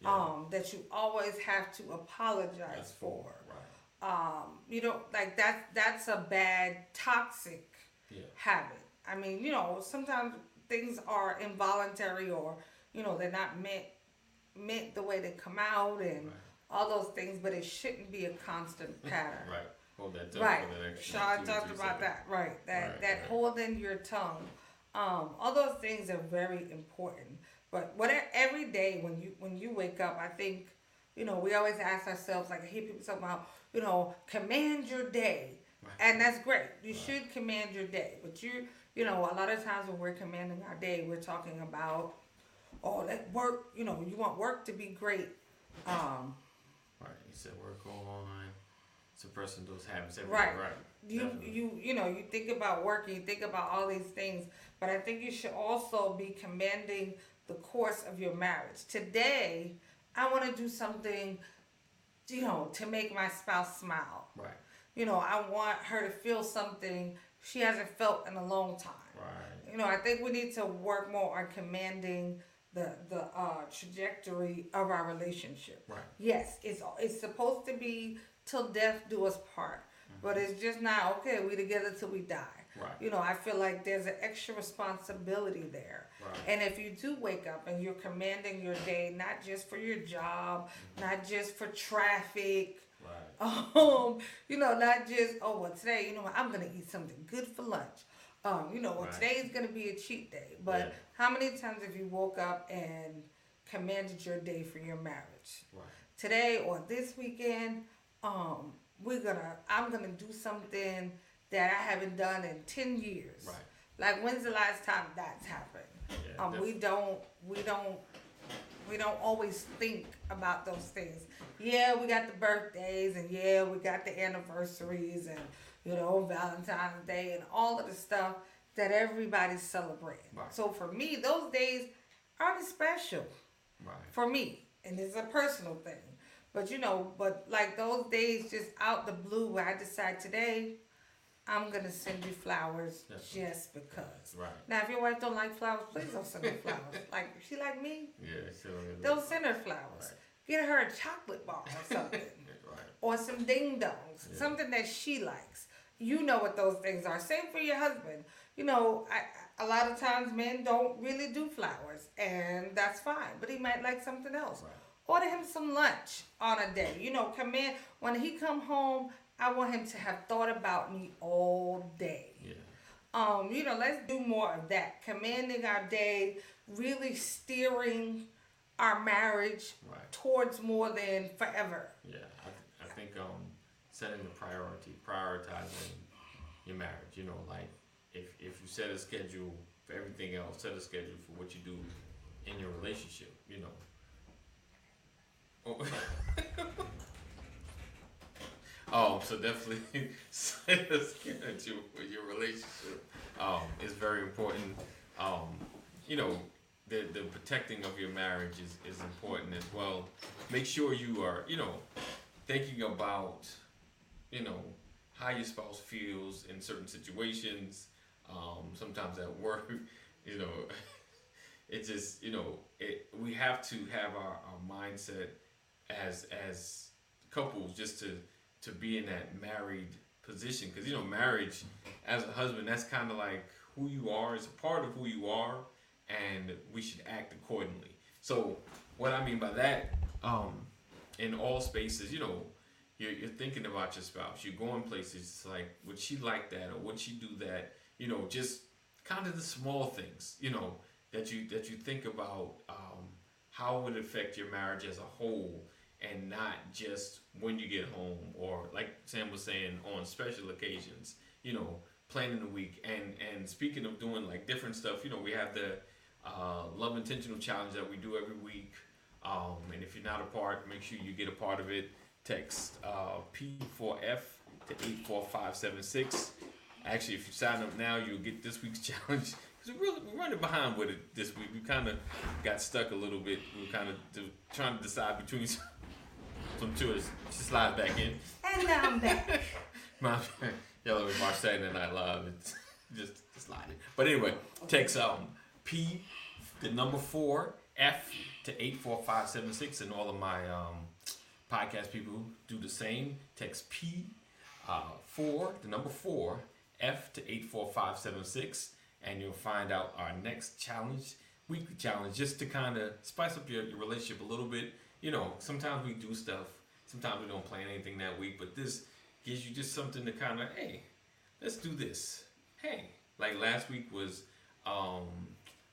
[0.00, 0.14] Yeah.
[0.14, 3.32] um, that you always have to apologize That's for.
[3.48, 4.08] Right.
[4.08, 5.70] Um, you know, like that.
[5.74, 7.68] That's a bad, toxic
[8.10, 8.22] Yeah.
[8.34, 8.78] habit.
[9.06, 10.34] I mean, you know, sometimes
[10.72, 12.56] things are involuntary or,
[12.94, 13.84] you know, they're not meant
[14.54, 16.34] meant the way they come out and Right.
[16.70, 19.48] all those things, but it shouldn't be a constant pattern.
[19.48, 19.68] Right.
[19.98, 20.68] Hold that tongue Right.
[20.68, 22.00] for the next Sean talked about seconds.
[22.00, 22.24] that.
[22.28, 22.66] Right.
[22.66, 23.28] That Right, that right.
[23.28, 24.46] holding your tongue.
[24.94, 27.38] Um, all those things are very important.
[27.70, 30.68] But what every day when you when you wake up, I think,
[31.16, 34.86] you know, we always ask ourselves like I hear people talking about, you know, command
[34.90, 35.58] your day.
[35.82, 35.92] Right.
[35.98, 36.66] And that's great.
[36.84, 38.18] You should command your day.
[38.22, 41.60] But you you know, a lot of times when we're commanding our day, we're talking
[41.60, 42.14] about
[42.84, 45.28] oh that work, you know, you want work to be great.
[45.86, 46.34] Um,
[47.00, 47.10] Right.
[47.28, 48.26] You said work on
[49.16, 50.18] suppressing those habits.
[50.18, 50.56] every Right.
[50.56, 50.72] Right.
[51.08, 51.50] you Definitely.
[51.50, 54.44] you you know you think about work and you think about all these things
[54.78, 57.14] but i think you should also be commanding
[57.48, 59.72] the course of your marriage today
[60.16, 61.38] i want to do something
[62.28, 64.54] you know to make my spouse smile Right.
[64.94, 68.92] you know i want her to feel something she hasn't felt in a long time
[69.16, 69.70] Right.
[69.70, 72.40] you know i think we need to work more on commanding
[72.74, 76.00] the the uh, trajectory of our relationship Right.
[76.18, 79.84] yes it's it's supposed to be till death do us part
[80.22, 82.46] but it's just not okay we together till we die
[82.80, 82.90] Right.
[83.00, 86.38] you know i feel like there's an extra responsibility there Right.
[86.48, 89.98] and if you do wake up and you're commanding your day not just for your
[89.98, 93.76] job not just for traffic Right.
[93.76, 97.24] um, you know, not just oh well today, you know, what, I'm gonna eat something
[97.30, 98.00] good for lunch.
[98.44, 99.12] Um, you know, well Right.
[99.12, 100.58] today's gonna be a cheat day.
[100.64, 100.92] But Yeah.
[101.12, 103.22] how many times have you woke up and
[103.64, 105.64] commanded your day for your marriage?
[105.72, 105.84] Right.
[106.16, 107.84] Today or this weekend,
[108.22, 111.18] um, we're gonna I'm gonna do something
[111.50, 113.44] that I haven't done in ten years.
[113.46, 113.56] Right.
[113.98, 115.84] Like when's the last time that's happened?
[116.10, 117.98] Yeah, um, we don't we don't
[118.90, 121.22] we don't always think about those things.
[121.60, 125.40] Yeah, we got the birthdays and yeah, we got the anniversaries and
[125.84, 128.36] you know Valentine's Day and all of the stuff
[128.76, 130.24] that everybody's celebrating.
[130.34, 130.52] Right.
[130.52, 131.88] So for me, those days
[132.40, 133.24] aren't special
[133.84, 133.96] Right.
[134.12, 135.94] for me, and it's a personal thing.
[136.52, 140.76] But you know, but like those days just out the blue where I decide today,
[141.48, 144.36] I'm gonna send you flowers just because.
[144.38, 144.48] Right.
[144.68, 146.94] Now, if your wife don't like flowers, please don't send her flowers.
[147.12, 148.50] like if she like me, Yeah.
[148.62, 148.68] So
[149.02, 150.00] don't send her flowers.
[150.00, 150.12] Right.
[150.46, 152.20] Get her a chocolate bar or something,
[152.66, 152.78] Right.
[153.00, 154.38] or some ding dongs, Yeah.
[154.38, 155.66] something that she likes.
[155.98, 157.18] You know what those things are.
[157.20, 158.24] Same for your husband.
[158.56, 163.34] You know, I, a lot of times men don't really do flowers, and that's fine.
[163.40, 164.62] But he might like something else.
[164.62, 164.72] Right.
[165.06, 166.96] Order him some lunch on a day.
[167.00, 169.10] You know, come in when he come home.
[169.38, 172.54] I want him to have thought about me all day Yeah.
[173.14, 175.02] um, you know, let's do more of that.
[175.04, 178.26] Commanding our day, really steering
[178.78, 180.10] our marriage Right.
[180.12, 181.90] towards more than forever.
[182.04, 182.16] Yeah.
[182.40, 183.42] I, th- I think um
[183.90, 185.92] setting the priority, prioritizing
[186.66, 187.14] your marriage.
[187.14, 187.68] You know, like
[188.14, 189.54] if if you set a schedule
[189.86, 191.76] for everything else, set a schedule for what you do
[192.46, 193.34] in your relationship.
[193.48, 193.74] You know.
[195.66, 195.86] Oh.
[198.92, 203.04] Oh, so definitely set a schedule for your relationship.
[203.40, 204.76] Um, is very important.
[205.18, 205.48] Um,
[206.06, 206.38] you know,
[206.88, 210.08] the the protecting of your marriage is, is important as well.
[210.50, 211.74] Make sure you are, you know,
[212.46, 213.48] thinking about,
[214.30, 214.60] you know,
[215.14, 217.86] how your spouse feels in certain situations.
[218.30, 219.72] Um, sometimes at work,
[220.26, 220.52] you know,
[221.68, 223.06] It just you know it.
[223.18, 225.28] We have to have our, our mindset
[225.90, 226.90] as as
[227.30, 228.18] couples just to
[228.62, 230.70] to be in that married position.
[230.72, 231.64] Because you know marriage
[232.06, 233.44] as a husband that's kind of like
[233.76, 234.34] who you are.
[234.34, 235.58] It's a part of who you are
[236.08, 237.90] and we should act accordingly.
[238.20, 238.58] So
[238.98, 240.52] what i mean by that um
[241.18, 242.42] in all spaces you know
[242.98, 244.44] you're, you're thinking about your spouse.
[244.44, 247.72] You're going places it's like would she like that or would she do that?
[247.98, 248.62] You know just
[249.04, 250.76] kind of the small things you know
[251.12, 253.08] that you that you think about um,
[253.50, 255.68] how it would affect your marriage as a whole
[256.10, 261.16] and not just when you get home or like Sam was saying on special occasions,
[261.42, 265.20] you know, planning the week and and speaking of doing like different stuff, you know,
[265.22, 265.78] we have the
[266.24, 268.72] uh, love intentional challenge that we do every week.
[269.24, 271.90] Um, and if you're not a part, make sure you get a part of it.
[272.24, 274.20] Text uh, P4F
[274.68, 276.32] to 84576.
[276.84, 279.34] Actually, if you sign up now, you'll get this week's challenge.
[279.64, 281.48] Because we're, really, we're running behind with it this week.
[281.52, 281.96] We kind of
[282.42, 283.38] got stuck a little bit.
[283.56, 283.96] We are kind of
[284.52, 285.46] trying to decide between
[286.62, 287.10] some tours.
[287.30, 288.14] She slides back in.
[288.44, 289.40] And now I'm back.
[290.00, 290.16] My
[290.84, 292.26] yellow with watch Saturday Night Live.
[292.28, 292.54] It's
[292.94, 293.74] just sliding.
[293.96, 294.34] But anyway,
[294.68, 295.26] text um
[295.64, 296.02] P
[296.60, 298.08] the number four F
[298.44, 300.76] to eight four five seven six, and all of my um
[301.50, 303.16] podcast people do the same.
[303.34, 304.04] Text P
[304.68, 306.44] uh, four the number four
[306.80, 308.70] F to eight four five seven six,
[309.02, 311.16] and you'll find out our next challenge
[311.48, 314.72] weekly challenge just to kind of spice up your, your relationship a little bit
[315.02, 316.46] you know, sometimes we do stuff.
[316.86, 318.84] Sometimes we don't plan anything that week, but this
[319.24, 320.84] gives you just something to kind of, hey,
[321.42, 322.24] let's do this.
[322.62, 322.84] Hey,
[323.18, 324.22] like last week was
[324.64, 325.08] um,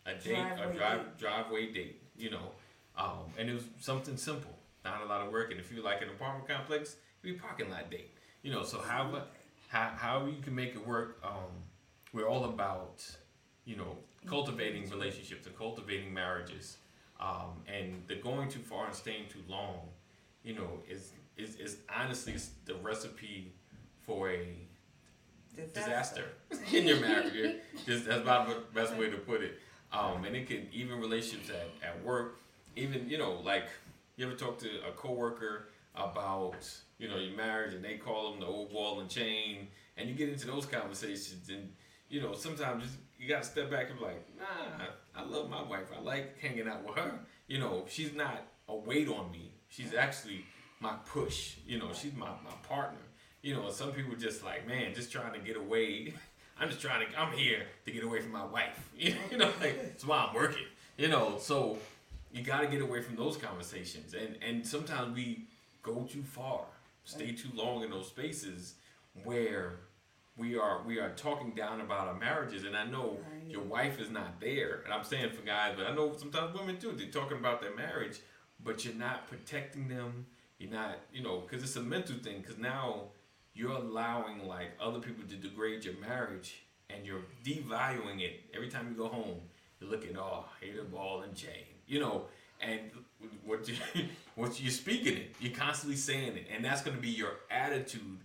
[0.05, 1.17] a date, driveway a drive date.
[1.17, 2.01] driveway date.
[2.17, 2.51] You know,
[2.97, 4.51] um, and it was something simple,
[4.83, 5.51] not a lot of work.
[5.51, 8.13] And if you like an apartment complex, it'd be a parking lot date.
[8.41, 9.23] You know, so how
[9.69, 11.21] how how you can make it work.
[11.23, 11.63] Um,
[12.11, 13.05] we're all about
[13.65, 16.77] you know cultivating relationships and cultivating marriages
[17.19, 19.79] um, and the going too far and staying too long,
[20.43, 23.51] you know, is is, is honestly the recipe
[24.01, 24.47] for a
[25.55, 27.55] disaster, disaster in your marriage.
[27.85, 29.59] Just that's about the best way to put it.
[29.91, 32.39] Um, and it can even relationships at, at work,
[32.75, 33.65] even you know, like
[34.15, 36.55] you ever talk to a coworker about
[36.99, 40.15] you know your marriage and they call them the old ball and chain, and you
[40.15, 41.69] get into those conversations and
[42.09, 42.83] you know sometimes
[43.19, 45.87] you gotta step back and be like, nah, I love my wife.
[45.95, 47.19] I like hanging out with her.
[47.47, 49.51] You know, she's not a weight on me.
[49.67, 50.45] She's actually
[50.79, 51.55] my push.
[51.67, 52.99] You know, she's my, my partner.
[53.41, 56.13] You know, some people just like, man, just trying to get away.
[56.59, 58.89] I'm just trying to, I'm here to get away from my wife.
[58.97, 60.65] You know, like, that's why I'm working.
[60.97, 61.77] You know, so
[62.33, 64.13] you got to get away from those conversations.
[64.13, 65.45] And, and sometimes we
[65.81, 66.65] go too far,
[67.05, 68.75] stay too long in those spaces
[69.23, 69.77] where
[70.39, 73.51] we are we are talking down about our marriages and I know right.
[73.51, 74.81] your wife is not there.
[74.85, 77.75] And I'm saying for guys but I know sometimes women too they're talking about their
[77.75, 78.19] marriage
[78.63, 80.25] but you're not protecting them.
[80.57, 83.09] You're not you know because it's a mental thing because now
[83.53, 88.41] you're allowing like other people to degrade your marriage and you're devaluing it.
[88.55, 89.41] Every time you go home
[89.79, 92.25] you're looking oh hater ball and chain you know?
[92.61, 92.79] And
[93.43, 93.75] what you
[94.35, 98.19] what you're speaking it you're constantly saying it and that's going to be your attitude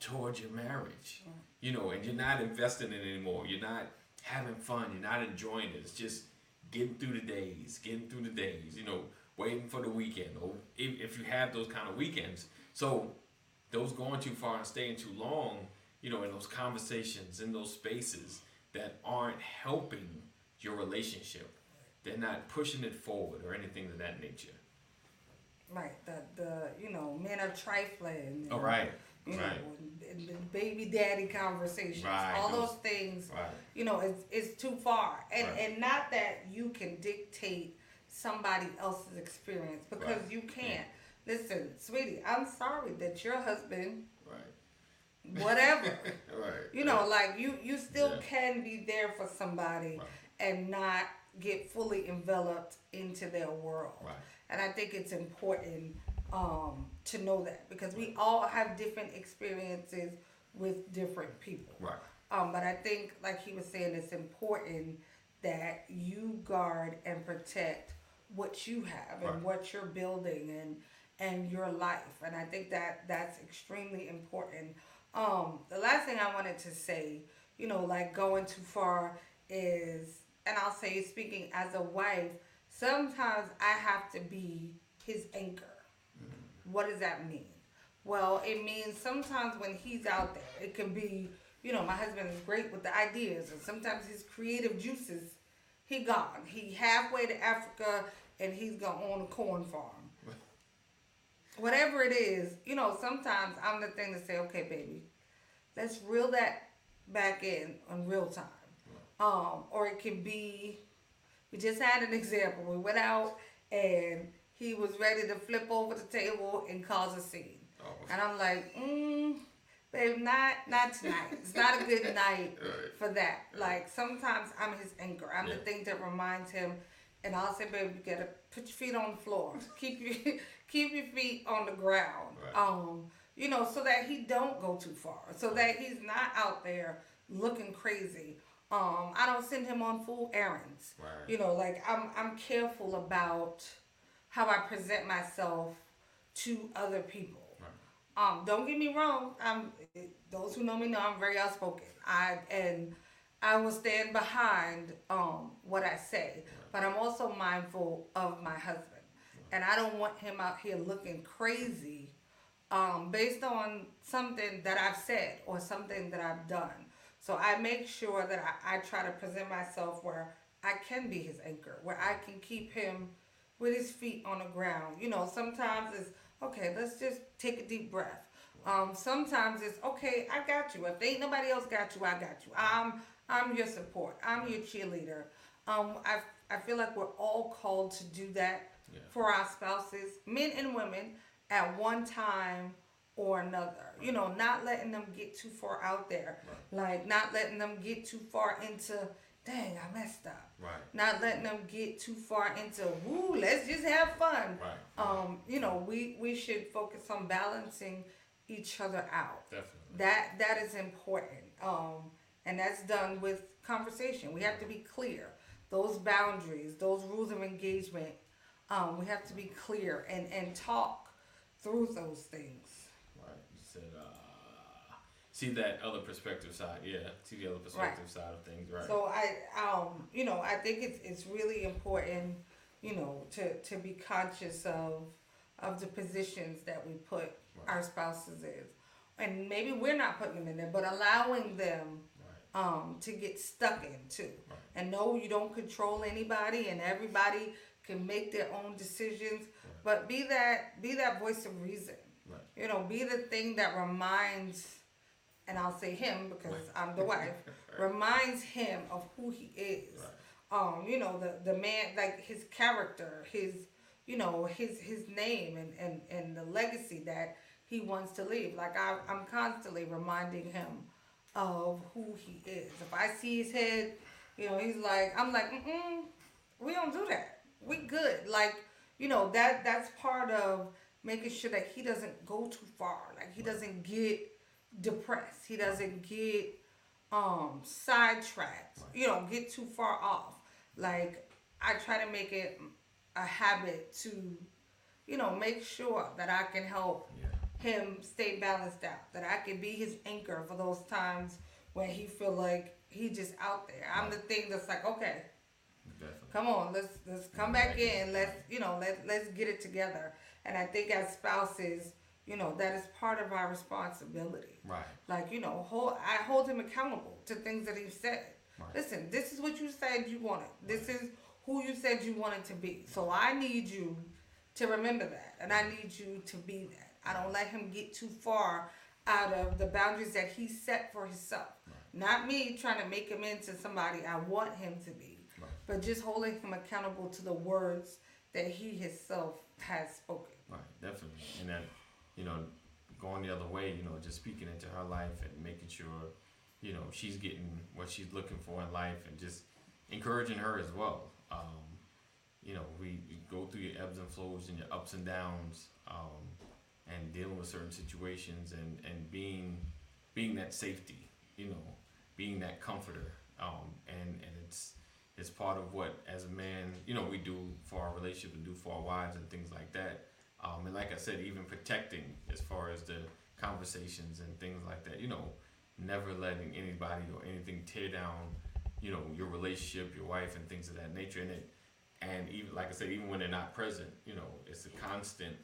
[0.00, 1.22] towards your marriage
[1.60, 3.46] you know, and you're not investing in it anymore.
[3.46, 3.86] You're not
[4.22, 4.90] having fun.
[4.92, 5.76] You're not enjoying it.
[5.82, 6.24] It's just
[6.70, 9.00] getting through the days, getting through the days, you know,
[9.36, 12.46] waiting for the weekend, or if, if you have those kind of weekends.
[12.74, 13.12] So,
[13.70, 15.68] those going too far and staying too long,
[16.02, 18.40] you know, in those conversations, in those spaces
[18.72, 20.22] that aren't helping
[20.58, 21.56] your relationship,
[22.04, 24.52] they're not pushing it forward or anything of that nature.
[25.72, 26.04] Right.
[26.04, 28.48] The the you know men are trifling.
[28.50, 28.90] Oh right
[29.38, 29.56] right.
[29.56, 32.34] know, and, and baby daddy conversations, right.
[32.36, 33.30] all those, things.
[33.32, 33.50] Right.
[33.74, 37.76] You know, it's it's too far, and and not that you can dictate
[38.08, 40.86] somebody else's experience because you can't.
[41.26, 41.34] Yeah.
[41.34, 44.04] Listen, sweetie, I'm sorry that your husband.
[44.26, 45.42] Right.
[45.44, 45.98] Whatever.
[46.40, 46.52] right.
[46.72, 48.22] You know, like you you still yeah.
[48.22, 50.00] can be there for somebody
[50.40, 51.04] and not
[51.38, 53.92] get fully enveloped into their world.
[54.02, 54.14] Right.
[54.48, 55.96] And I think it's important
[56.32, 60.12] um, to know that because we all have different experiences
[60.54, 61.74] with different people.
[61.80, 61.94] Right.
[62.30, 65.00] Um, but I think, like he was saying, it's important
[65.42, 67.94] that you guard and protect
[68.34, 70.76] what you have and what you're building and
[71.18, 72.18] and your life.
[72.24, 74.74] And I think that that's extremely important.
[75.12, 77.22] Um, the last thing I wanted to say,
[77.58, 79.18] you know, like going too far
[79.48, 82.30] is, and I'll say, speaking as a wife,
[82.68, 84.70] sometimes I have to be
[85.04, 85.69] his anchor.
[86.72, 87.46] What does that mean?
[88.04, 91.28] Well, it means sometimes when he's out there, it can be,
[91.62, 95.30] you know, my husband is great with the ideas, and sometimes his creative juices,
[95.84, 96.40] he gone.
[96.46, 98.04] He halfway to Africa
[98.38, 100.10] and he's gonna own a corn farm.
[101.58, 105.02] Whatever it is, you know, sometimes I'm the thing to say, okay, baby,
[105.76, 106.70] let's reel that
[107.08, 108.44] back in on real time.
[109.18, 110.80] Um, or it can be,
[111.52, 112.64] we just had an example.
[112.64, 113.36] We went out
[113.70, 114.28] and
[114.60, 117.58] he was ready to flip over the table and cause a scene.
[117.82, 117.88] Oh.
[118.10, 119.36] And I'm like, mm,
[119.90, 121.32] babe, not not tonight.
[121.32, 122.92] It's not a good night right.
[122.98, 123.46] for that.
[123.58, 125.32] Like sometimes I'm his anchor.
[125.34, 125.54] I'm yeah.
[125.54, 126.74] the thing that reminds him.
[127.24, 129.54] And I'll say, babe, you gotta put your feet on the floor.
[129.80, 130.34] keep your
[130.68, 132.36] keep your feet on the ground.
[132.44, 132.56] Right.
[132.56, 133.06] Um,
[133.36, 135.22] you know, so that he don't go too far.
[135.34, 138.36] So that he's not out there looking crazy.
[138.70, 140.94] Um, I don't send him on full errands.
[140.98, 141.28] Right.
[141.28, 143.64] You know, like I'm I'm careful about
[144.30, 145.74] how I present myself
[146.34, 147.42] to other people.
[147.60, 147.70] Right.
[148.16, 149.34] Um, don't get me wrong.
[149.42, 149.72] I'm
[150.30, 151.86] those who know me know I'm very outspoken.
[152.06, 152.94] I and
[153.42, 159.02] I will stand behind um, what I say, but I'm also mindful of my husband,
[159.52, 162.10] and I don't want him out here looking crazy
[162.70, 166.86] um, based on something that I've said or something that I've done.
[167.18, 171.18] So I make sure that I, I try to present myself where I can be
[171.18, 173.10] his anchor, where I can keep him
[173.60, 174.96] with his feet on the ground.
[175.00, 176.10] You know, sometimes it's
[176.42, 178.26] okay, let's just take a deep breath.
[178.66, 180.86] Um, sometimes it's okay, I got you.
[180.86, 182.52] If ain't nobody else got you, I got you.
[182.56, 182.94] I'm
[183.28, 184.18] I'm your support.
[184.24, 185.24] I'm your cheerleader.
[185.68, 188.98] Um, I I feel like we're all called to do that yeah.
[189.10, 191.12] for our spouses, men and women,
[191.50, 192.74] at one time
[193.16, 193.94] or another.
[194.00, 196.42] You know, not letting them get too far out there.
[196.72, 196.82] Right.
[196.90, 199.08] Like not letting them get too far into
[199.44, 200.50] dang, I messed up.
[200.60, 200.72] Right.
[200.92, 204.58] Not letting them get too far into woo, let's just have fun.
[204.60, 204.98] Right.
[204.98, 208.04] Um, you know, we we should focus on balancing
[208.48, 209.50] each other out.
[209.50, 209.70] Definitely.
[209.98, 211.40] That that is important.
[211.62, 212.10] Um,
[212.46, 214.32] and that's done with conversation.
[214.32, 215.28] We have to be clear.
[215.70, 218.10] Those boundaries, those rules of engagement,
[218.70, 221.12] um, we have to be clear and, and talk
[221.62, 222.69] through those things
[225.40, 226.80] see that other perspective side.
[226.84, 228.10] Yeah, see the other perspective right.
[228.10, 228.70] side of things.
[228.70, 228.84] Right.
[228.84, 232.36] So I, um, you know, I think it's it's really important,
[232.82, 235.04] you know, to to be conscious of
[235.58, 237.68] of the positions that we put right.
[237.68, 238.64] our spouses in,
[239.18, 242.00] and maybe we're not putting them in there, but allowing them.
[242.18, 242.62] Right.
[242.62, 244.32] Um, to get stuck in too,
[244.74, 247.54] and know you don't control anybody, and everybody
[247.86, 249.46] can make their own decisions.
[249.84, 251.94] But be that be that voice of reason.
[252.56, 254.79] You know, be the thing that reminds
[255.50, 257.34] and I'll say him because I'm the wife,
[257.78, 260.00] reminds him of who he is.
[260.00, 260.08] Right.
[260.52, 263.54] Um, you know, the the man like his character, his
[264.06, 267.36] you know, his his name and, and, and the legacy that
[267.66, 268.54] he wants to leave.
[268.54, 270.66] Like I I'm constantly reminding him
[271.34, 272.66] of who he is.
[272.80, 273.92] If I see his head,
[274.36, 276.04] you know, he's like I'm like, mm
[276.58, 277.40] we don't do that.
[277.60, 278.28] We good.
[278.28, 278.54] Like,
[278.98, 280.68] you know, that that's part of
[281.02, 283.00] making sure that he doesn't go too far.
[283.16, 284.29] Like he doesn't get
[284.80, 285.46] depressed.
[285.46, 286.58] He doesn't get
[287.12, 288.78] um sidetracked.
[288.78, 288.88] Right.
[288.94, 290.42] You know, get too far off.
[290.76, 292.60] Like I try to make it
[293.16, 294.10] a habit to,
[295.06, 297.70] you know, make sure that I can help yeah.
[297.70, 299.12] him stay balanced out.
[299.12, 301.38] That I can be his anchor for those times
[301.72, 303.90] when he feel like he just out there.
[303.94, 304.12] I'm right.
[304.12, 305.22] the thing that's like, okay,
[305.98, 306.28] Definitely.
[306.32, 308.12] come on, let's let's come back in.
[308.12, 310.14] Let's you know let let's get it together.
[310.44, 311.92] And I think as spouses,
[312.30, 314.60] you know, that is part of our responsibility.
[314.64, 314.86] Right.
[315.08, 318.22] Like, you know, hold I hold him accountable to things that he said.
[318.56, 318.68] Right.
[318.76, 320.46] Listen, this is what you said you wanted.
[320.64, 321.10] This is
[321.44, 322.84] who you said you wanted to be.
[322.88, 323.96] So I need you
[324.54, 325.34] to remember that.
[325.40, 326.92] And I need you to be that.
[327.04, 328.70] I don't let him get too far
[329.08, 331.48] out of the boundaries that he set for himself.
[331.66, 331.76] Right.
[331.92, 335.26] Not me trying to make him into somebody I want him to be.
[335.40, 335.50] Right.
[335.66, 337.98] But just holding him accountable to the words
[338.34, 340.36] that he himself has spoken.
[340.48, 341.18] Right, definitely.
[341.40, 341.62] And that
[342.20, 342.36] you know,
[343.00, 346.12] going the other way, you know, just speaking into her life and making sure,
[346.60, 349.44] you know, she's getting what she's looking for in life and just
[349.90, 351.12] encouraging her as well.
[351.32, 351.78] Um,
[352.42, 353.00] you know, we,
[353.30, 356.26] go through your ebbs and flows and your ups and downs, um,
[356.88, 359.56] and dealing with certain situations and, and being
[360.14, 361.76] being that safety, you know,
[362.16, 363.12] being that comforter.
[363.38, 364.72] Um, and, and it's
[365.16, 368.44] it's part of what as a man, you know, we do for our relationship and
[368.44, 370.09] do for our wives and things like that.
[370.42, 372.96] Um, and like I said, even protecting as far as the
[373.40, 375.00] conversations and things like that.
[375.00, 375.24] You know,
[375.78, 378.16] never letting anybody or anything tear down,
[378.80, 381.20] you know, your relationship, your wife, and things of that nature.
[381.20, 381.50] And it,
[382.02, 385.36] and even like I said, even when they're not present, you know, it's a constant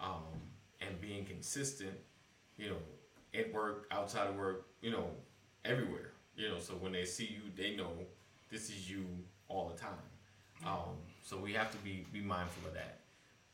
[0.00, 0.40] um,
[0.80, 1.94] and being consistent.
[2.58, 2.76] You know,
[3.34, 5.08] at work, outside of work, you know,
[5.64, 6.12] everywhere.
[6.36, 7.90] You know, so when they see you, they know
[8.50, 9.06] this is you
[9.48, 9.92] all the time.
[10.66, 13.01] Um, so we have to be be mindful of that.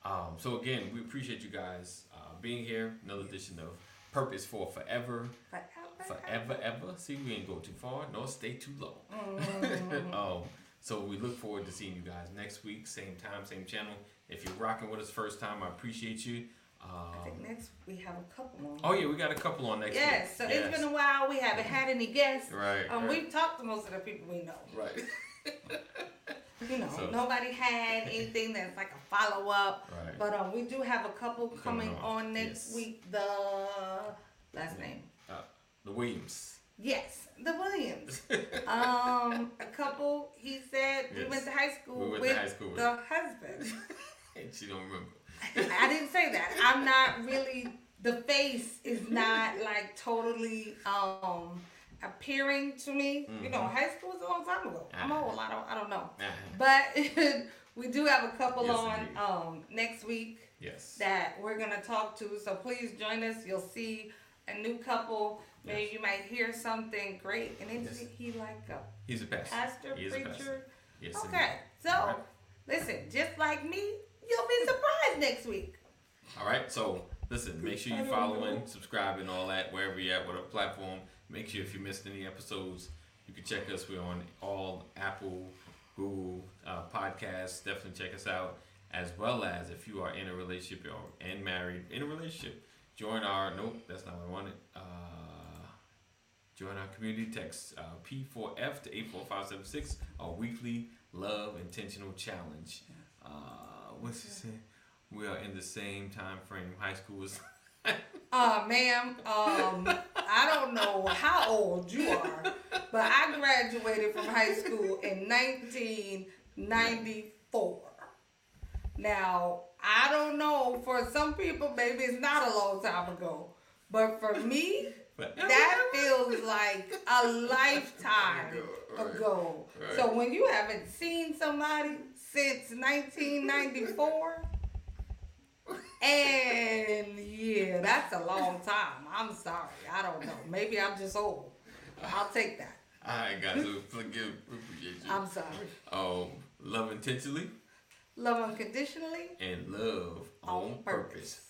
[0.05, 2.95] Um, so again, we appreciate you guys uh, being here.
[3.05, 3.69] Another edition of
[4.13, 5.29] Purposed 4 Forever.
[5.51, 5.67] Forever.
[6.07, 6.93] Forever, ever.
[6.97, 8.99] See, we ain't go too far, nor stay too low.
[9.13, 10.15] Mm-hmm.
[10.15, 10.43] um,
[10.81, 13.93] so we look forward to seeing you guys next week, same time, same channel.
[14.29, 16.45] If you're rocking with us first time, I appreciate you.
[16.81, 18.79] I think Um, next we have a couple on.
[18.85, 20.37] oh yeah, we got a couple on next Yes, week.
[20.39, 20.67] so Yes.
[20.69, 21.29] it's been a while.
[21.29, 22.53] We haven't had any guests.
[22.53, 22.89] right.
[22.89, 23.11] Um, right.
[23.25, 24.55] we've talked to most of the people we know.
[24.77, 25.05] right.
[26.69, 29.91] You know, So- nobody had anything that's like a follow up.
[29.91, 30.19] Right.
[30.19, 32.75] But um, we do have a couple coming on, on next yes.
[32.75, 33.11] week.
[33.11, 33.29] The
[34.53, 35.03] last name.
[35.31, 35.43] Uh,
[35.85, 36.59] the Williams.
[36.79, 38.23] Yes, the Williams.
[38.67, 40.31] um, a couple.
[40.37, 42.99] He said we went to high school We went to with high school with- the
[43.09, 43.73] husband.
[44.37, 45.11] and she don't remember.
[45.57, 46.51] I didn't say that.
[46.65, 47.69] I'm not really.
[48.03, 51.61] The face is not like totally um
[52.03, 53.29] appearing to me.
[53.43, 54.87] You know, high school was a long time ago.
[54.95, 55.25] I'm Uh-huh.
[55.25, 55.39] old.
[55.39, 55.67] I don't.
[55.71, 56.11] I don't know.
[56.19, 56.27] Uh-huh.
[56.59, 57.45] But
[57.77, 59.17] we do have a couple Yes, on indeed.
[59.17, 60.97] um next week Yes.
[60.99, 62.39] that we're gonna talk to.
[62.39, 63.47] So please join us.
[63.47, 64.13] You'll see
[64.49, 65.41] a new couple.
[65.65, 65.93] Maybe Yes.
[65.93, 67.59] you might hear something great.
[67.61, 67.99] And then Yes.
[68.17, 69.55] he like a He's a pastor.
[69.57, 70.29] pastor, He preacher.
[70.29, 70.67] pastor.
[71.01, 71.25] Yes.
[71.25, 72.17] Okay, so All right.
[72.67, 73.83] listen, just like me,
[74.29, 75.75] you'll be surprised next week.
[76.41, 76.71] All right.
[76.71, 81.01] So listen, make sure you don't following, subscribing, all that wherever you're at, whatever platform.
[81.31, 82.89] Make sure if you missed any episodes,
[83.27, 83.89] you can check us.
[83.89, 85.51] We're on all Apple,
[85.95, 87.63] Google uh, podcasts.
[87.63, 88.59] Definitely check us out.
[88.91, 92.67] As well as if you are in a relationship or and married in a relationship,
[92.97, 94.55] join our nope, that's not what I wanted.
[94.75, 94.81] Uh,
[96.57, 102.85] join our community text uh, P4F to 84576, our weekly love intentional challenge.
[103.23, 104.49] Uh, what's it say?
[105.13, 107.39] We are in the same time frame high school is.
[108.31, 112.43] Uh, ma'am, um, I don't know how old you are,
[112.93, 117.81] but I graduated from high school in 1994.
[118.99, 123.47] Now, I don't know, for some people, maybe it's not a long time ago,
[123.91, 128.55] but for me, that feels like a lifetime
[128.97, 129.15] Right.
[129.15, 129.67] ago.
[129.81, 129.95] Right.
[129.97, 134.43] So when you haven't seen somebody since 1994,
[136.03, 139.07] and yeah, that's a long time.
[139.13, 139.69] I'm sorry.
[139.93, 140.33] I don't know.
[140.51, 141.51] Maybe I'm just old.
[142.03, 142.77] I'll take that.
[143.07, 143.63] All right, guys.
[143.63, 145.11] So forgive, appreciate you.
[145.11, 145.47] I'm sorry.
[145.93, 146.29] Um,
[146.61, 147.51] love intentionally
[148.17, 149.31] Love unconditionally.
[149.41, 151.15] and love on On purpose.
[151.15, 151.41] purpose.